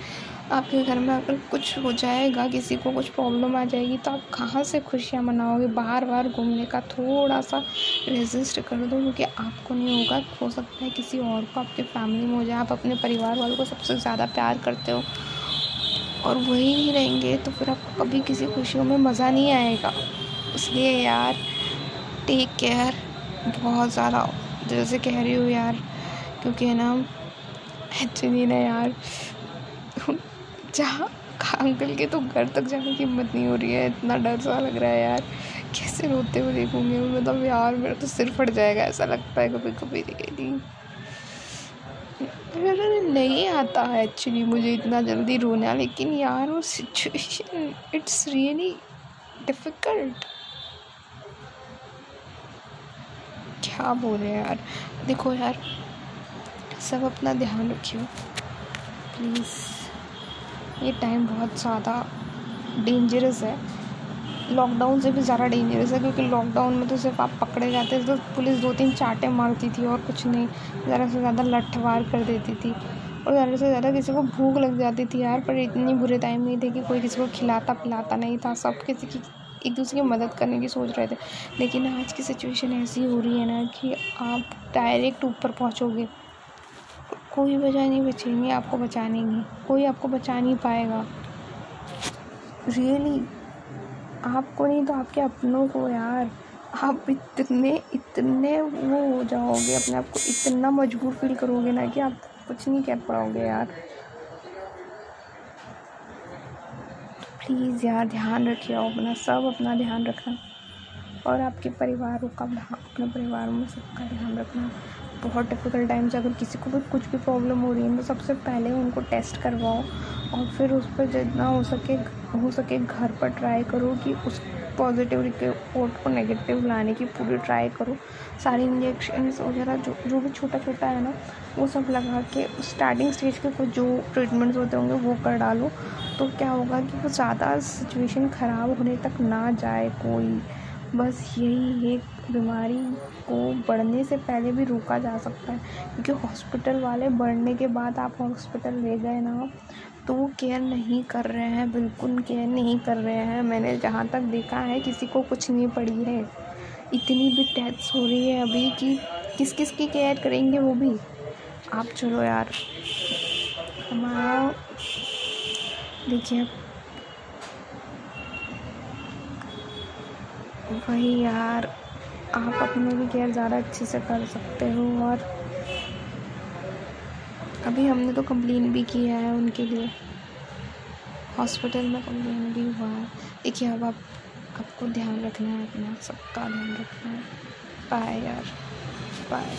आपके 0.52 0.84
घर 0.84 1.00
में 1.00 1.14
अगर 1.16 1.38
कुछ 1.52 1.78
हो 1.78 1.92
जाएगा, 1.94 2.48
किसी 2.48 2.75
को 2.75 2.92
कुछ 2.92 3.08
प्रॉब्लम 3.10 3.56
आ 3.58 3.64
जाएगी 3.66 3.98
तो 3.98 4.12
आप 4.12 4.28
कहाँ 4.34 4.64
से 4.64 4.80
खुशियाँ 4.82 5.24
मनाओगे? 5.24 5.68
बार 5.70 6.06
बार 6.06 6.30
घूमने 6.30 6.66
का 6.66 6.82
थोड़ा 6.90 7.40
सा 7.42 7.64
रेजिस्ट 8.08 8.60
कर 8.60 8.78
दो, 8.78 9.00
क्योंकि 9.00 9.24
आपको 9.24 9.74
नहीं 9.74 9.98
होगा। 9.98 10.22
हो 10.42 10.50
सकता 10.50 10.84
है 10.84 10.90
किसी 10.92 11.20
और 11.22 11.46
को 11.46 11.60
आपके 11.60 11.84
फैमिली 11.84 12.25
में 12.25 12.36
हो 12.36 12.44
जाए। 12.44 12.58
आप 12.58 12.72
अपने 12.72 12.96
परिवार 12.96 13.38
वालों 13.40 13.56
को 13.58 13.66
सबसे 13.66 13.96
ज़्यादा 13.98 14.25
प्यार 14.28 14.58
करते 14.66 14.92
हो। 14.92 15.02
और 16.25 16.38
वही 16.38 16.74
नहीं 16.75 16.94
रहेंगे 16.94 17.36
तो 17.38 17.51
फिर 17.51 17.70
आपको 17.70 18.03
कभी 18.03 18.20
किसी 18.22 18.46
खुशियों 18.48 18.84
में 18.84 18.98
मज़ा 19.00 19.29
नहीं 19.32 19.51
आएगा। 19.51 19.91
इसलिए 20.55 20.91
यार 20.91 21.36
टेक 22.27 22.55
केयर 22.60 22.94
बहुत 23.58 23.89
ज़्यादा। 23.89 24.27
जैसे 24.70 24.98
कह 25.00 25.22
रही 25.22 25.34
हूँ 25.34 25.50
यार, 25.50 25.75
क्योंकि 26.41 26.65
है 26.65 26.75
ना 26.75 26.94
एक्चुअली 28.03 28.46
ना 28.46 28.55
यार, 28.55 28.94
जहाँ 30.75 31.10
अंकल 31.60 31.94
के 31.96 32.05
तो 32.05 32.20
घर 32.20 32.48
तक 32.48 32.62
जाने 32.63 32.84
की 32.86 33.03
हिम्मत 33.03 33.32
नहीं 33.36 33.46
हो 33.48 33.55
रही 33.55 33.72
है। 33.74 33.86
इतना 33.88 34.15
डर 34.17 34.39
सा 34.41 34.60
लग 34.60 34.77
रहा 34.77 34.89
है 34.89 35.01
यार, 35.01 35.22
कैसे 35.75 36.08
रोते 36.08 36.39
हुए 36.39 36.53
देखूँगी 36.53 36.98
मतलब 37.10 37.44
यार, 37.46 37.75
मेरा 37.75 37.94
तो 37.96 38.08
सिर 38.08 38.32
फट 38.32 38.50
जाएगा, 38.51 38.84
ऐसा 38.84 39.05
लगता 39.05 39.41
है 39.41 39.50
कभी 39.50 39.72
कभी 39.74 40.01
देखी 40.03 40.36
नहीं 42.22 43.48
आता 43.50 43.81
है 43.84 44.03
एक्चुअली 44.03 44.43
मुझे 44.43 44.74
इतना 44.74 45.01
जल्दी 45.01 45.38
रोना, 45.38 45.74
लेकिन 45.74 46.13
यार 46.13 46.50
वो 46.51 46.62
सिचुएशन 46.62 47.74
इट्स 47.95 48.27
रियली 48.27 48.75
डिफ़िकल्ट 49.48 50.25
क्या 53.63 53.93
बोल 53.93 54.24
यार? 54.24 54.60
देखो 55.07 55.34
यार, 55.34 55.57
सब 56.81 57.03
अपना 57.03 57.34
ध्यान 57.34 57.72
रखियो। 57.72 58.01
प्लीज़ 59.17 59.55
ये 60.84 60.91
टाइम 61.01 61.25
बहुत 61.27 61.60
ज़्यादा 61.60 62.05
डेंजरस 62.86 63.41
है। 63.43 63.57
लॉकडाउन 64.52 65.00
से 65.02 65.12
भी 65.12 65.22
ज़्यादा 65.22 65.48
डेंजरस 65.48 65.92
है, 65.92 66.00
क्योंकि 66.00 66.22
लॉकडाउन 66.24 66.74
में 66.74 66.88
तो 66.88 66.98
सिर्फ़ 66.98 67.22
आप 67.22 67.32
पकड़े 67.42 67.72
जाते 67.72 68.00
थे 68.00 68.04
तो 68.06 68.16
पुलिस 68.36 68.60
दो 68.62 68.74
तीन 68.74 68.92
चाटे 68.94 69.28
मारती 69.30 69.70
थी 69.70 69.86
और 69.86 70.02
कुछ 70.02 70.25
नहीं। 70.28 70.48
ज़्यादा 70.86 71.08
से 71.08 71.20
ज़्यादा 71.20 71.44
लठवार 71.44 72.04
कर 72.12 72.24
देती 72.24 72.56
थी 72.56 72.72
और 72.72 73.34
ज़्यादा 73.34 73.52
से 73.52 73.68
ज़्यादा 73.68 73.92
किसी 73.92 74.14
को 74.14 74.22
भूख 74.24 74.58
लग 74.58 74.78
जाती 74.80 75.06
थी 75.06 75.22
यार, 75.22 75.40
पर 75.40 75.58
इतनी 75.58 75.94
बुरे 75.94 76.18
टाइम 76.20 76.42
नहीं 76.42 76.58
थे 76.58 76.70
कि 76.70 76.82
कोई 76.82 77.00
किसी 77.02 77.20
को 77.22 77.28
खिलाता 77.36 77.74
पिलाता 77.74 78.16
नहीं 78.16 78.38
था। 78.38 78.54
सब 78.56 78.82
किसी 78.86 79.08
की 79.08 79.20
एक 79.66 79.74
दूसरे 79.75 80.00
की 80.00 80.08
मदद 80.08 80.34
करने 80.40 80.60
की 80.60 80.68
सोच 80.70 80.98
रहे 80.98 81.08
थे। 81.08 81.16
लेकिन 81.60 81.88
आज 81.90 82.14
की 82.14 82.24
सिचुएशन 82.24 82.74
ऐसी 82.74 83.04
हो 83.04 83.20
रही 83.20 83.40
है 83.40 83.46
ना 83.48 83.64
कि 83.74 83.94
आप 84.22 84.56
डायरेक्ट 84.75 85.24
ऊपर 85.25 85.52
पहुँचोगे। 85.52 86.08
कोई 87.34 87.58
वजह 87.58 87.88
नहीं 87.90 88.02
बचेंगी 88.02 88.52
आपको 88.52 88.78
बचाने 88.78 89.22
की 89.24 89.44
कोई 89.68 89.86
आपको 89.86 90.08
बचा 90.08 90.40
नहीं 90.40 90.56
पाएगा। 90.58 91.06
रियली 92.68 93.20
आपको 94.25 94.65
नहीं 94.65 94.86
तो 94.86 94.94
आपके 94.94 95.22
अपनों 95.22 95.67
को 95.67 95.88
यार। 95.89 96.29
आप 96.84 97.05
इतने 97.10 97.75
इतने 97.94 98.60
वो 98.62 99.00
हो 99.12 99.24
जाओगे, 99.24 99.75
अपने 99.75 99.96
आप 99.96 100.10
को 100.10 100.20
इतना 100.29 100.72
मजबूर 100.72 101.13
फील 101.13 101.36
करोगे 101.36 101.72
ना 101.72 101.86
कि 101.86 102.00
आप 102.00 102.22
कुछ 102.48 102.67
नहीं 102.67 102.82
कर 102.84 102.96
पाओगे 103.08 103.39
यार। 103.39 103.67
प्लीज़ 107.46 107.86
यार, 107.86 108.08
ध्यान 108.08 108.48
रखिए 108.48 108.75
अपना, 108.75 109.13
सब 109.13 109.51
अपना 109.55 109.75
ध्यान 109.75 110.05
रखना। 110.05 110.38
और 111.27 111.41
आपके 111.41 111.70
परिवारों 111.70 112.27
का 112.29 112.46
अपने 112.46 113.05
परिवार 113.05 113.50
में 113.50 113.67
सबका 113.67 114.08
ध्यान 114.08 114.38
रखना। 114.38 114.70
बहुत 115.24 115.50
डिफ़िकल्ट 115.50 115.89
टाइम 115.89 116.10
से 116.10 116.17
अगर 116.17 116.34
किसी 116.34 116.58
को 116.60 116.70
भी 116.70 116.79
कुछ 116.89 117.08
भी 117.08 117.17
प्रॉब्लम 117.17 117.60
हो 117.60 117.72
रही 117.74 117.84
है 117.84 117.98
तो 117.98 118.03
सबसे 118.03 118.34
पहले 118.34 118.72
उनको 118.72 119.01
टेस्ट 119.01 119.41
करवाओ। 119.41 119.84
और 120.34 120.48
फिर 120.58 120.74
उस 120.74 120.86
पर 120.98 121.05
जितना 121.05 121.48
हो 121.48 121.63
सके 121.63 121.98
हो 122.36 122.51
सके, 122.51 122.77
घर 122.77 123.12
पर 123.22 123.30
ट्राई 123.30 123.63
करो 123.63 123.96
कि 124.04 124.13
उस 124.27 124.39
पॉजिटिव 124.77 125.22
रिपोर्ट 125.22 126.04
को 126.04 126.10
नेगेटिव 126.10 126.65
लाने 126.65 126.94
की 126.94 127.06
पूरी 127.08 127.38
ट्राई 127.38 127.70
करो। 127.70 127.95
सारे 128.43 128.63
इंजेक्शन 128.63 129.30
वगैरह 129.41 129.76
जो 129.78 129.95
जो 130.08 130.19
भी 130.19 130.30
छोटा 130.30 130.60
छोटा 130.60 130.88
है 130.88 131.04
ना, 131.04 131.13
वो 131.58 131.67
सब 131.67 131.89
लगा 131.89 132.21
के 132.34 132.48
स्टार्टिंग 132.63 133.12
स्टेज 133.12 133.38
के 133.38 133.50
कुछ 133.52 133.69
जो 133.76 133.86
ट्रीटमेंट्स 134.13 134.58
होते 134.58 134.78
होंगे 134.78 134.93
वो 135.06 135.15
कर 135.24 135.38
डालो। 135.38 135.71
तो 136.19 136.28
क्या 136.28 136.50
होगा 136.52 136.80
कि 136.82 136.98
वो 136.98 137.10
ज़्यादा 137.10 137.58
सिचुएशन 137.62 138.28
ख़राब 138.30 138.78
होने 138.78 138.98
तक 138.98 139.19
ना 139.21 139.50
जाए 139.54 139.89
कोई। 140.02 140.41
बस 140.95 141.34
यही 141.38 141.93
एक 141.93 142.02
बीमारी 142.32 142.78
को 143.28 143.38
बढ़ने 143.67 144.04
से 144.04 144.17
पहले 144.17 144.52
भी 144.52 144.63
रोका 144.63 144.98
जा 145.00 145.17
सकता 145.17 145.52
है। 145.52 145.60
क्योंकि 145.95 146.12
हॉस्पिटल 146.21 146.80
वाले 146.82 147.10
बढ़ने 147.12 147.54
के 147.56 147.67
बाद 147.69 148.00
आप 148.00 148.21
हॉस्पिटल 148.21 148.74
ले 148.74 148.98
गए 148.98 149.19
ना 149.21 149.50
तो 150.08 150.13
वो 150.13 150.26
केयर 150.39 150.60
नहीं 150.62 151.04
कर 151.04 151.26
रहे 151.26 151.48
हैं, 151.50 151.72
बिल्कुल 151.72 152.18
केयर 152.22 152.48
नहीं 152.48 152.78
कर 152.80 152.98
रहे 152.98 153.24
हैं। 153.26 153.41
मैंने 153.41 153.76
जहाँ 153.78 154.08
तक 154.08 154.22
देखा 154.32 154.58
है, 154.60 154.80
किसी 154.80 155.08
को 155.08 155.22
कुछ 155.22 155.50
नहीं 155.52 155.68
पड़ी 155.68 156.04
है। 156.04 156.20
इतनी 156.94 157.30
भी 157.30 157.44
डेथ्स 157.46 157.94
हो 157.96 158.06
रही 158.06 158.30
है 158.30 158.41
अभी 158.41 158.70
कि 158.72 158.98
किस 159.38 159.54
किस 159.54 159.72
की 159.72 159.88
केयर 159.88 160.20
करेंगे 160.20 160.60
वो 160.60 160.74
भी। 160.74 160.91
आप 161.74 161.86
चलो 161.96 162.22
यार। 162.24 162.52
हमारा 163.91 164.54
देखिए 166.10 166.44
वही 170.89 171.20
यार, 171.24 171.65
आप 172.36 172.54
अपने 172.62 172.96
भी 172.96 173.08
केयर 173.08 173.32
ज़्यादा 173.32 173.58
अच्छे 173.58 173.86
से 173.86 174.00
कर 174.00 174.26
सकते 174.26 174.72
हो 174.72 174.86
और 175.06 175.18
अभी 177.65 177.88
हमने 177.88 178.13
तो 178.13 178.23
कंप्लेन 178.23 178.73
भी 178.73 178.84
किया 178.84 179.17
है 179.17 179.32
उनके 179.32 179.63
लिए। 179.63 179.89
हॉस्पिटल 181.38 181.86
में 181.86 182.01
कंप्लेन 182.01 182.54
भी 182.54 182.80
हुआ 182.80 182.88
है। 182.88 183.06
देखिए, 183.43 183.67
अब 183.67 183.84
आप, 183.84 183.95
आपको 184.60 184.88
ध्यान 184.88 185.25
रखना 185.25 185.49
है 185.49 185.67
अपना, 185.67 185.95
सबका 186.01 186.49
ध्यान 186.49 186.73
रखना 186.73 187.12
है। 187.12 187.19
बाय 187.91 188.25
यार। 188.25 188.43
बाय 189.32 189.58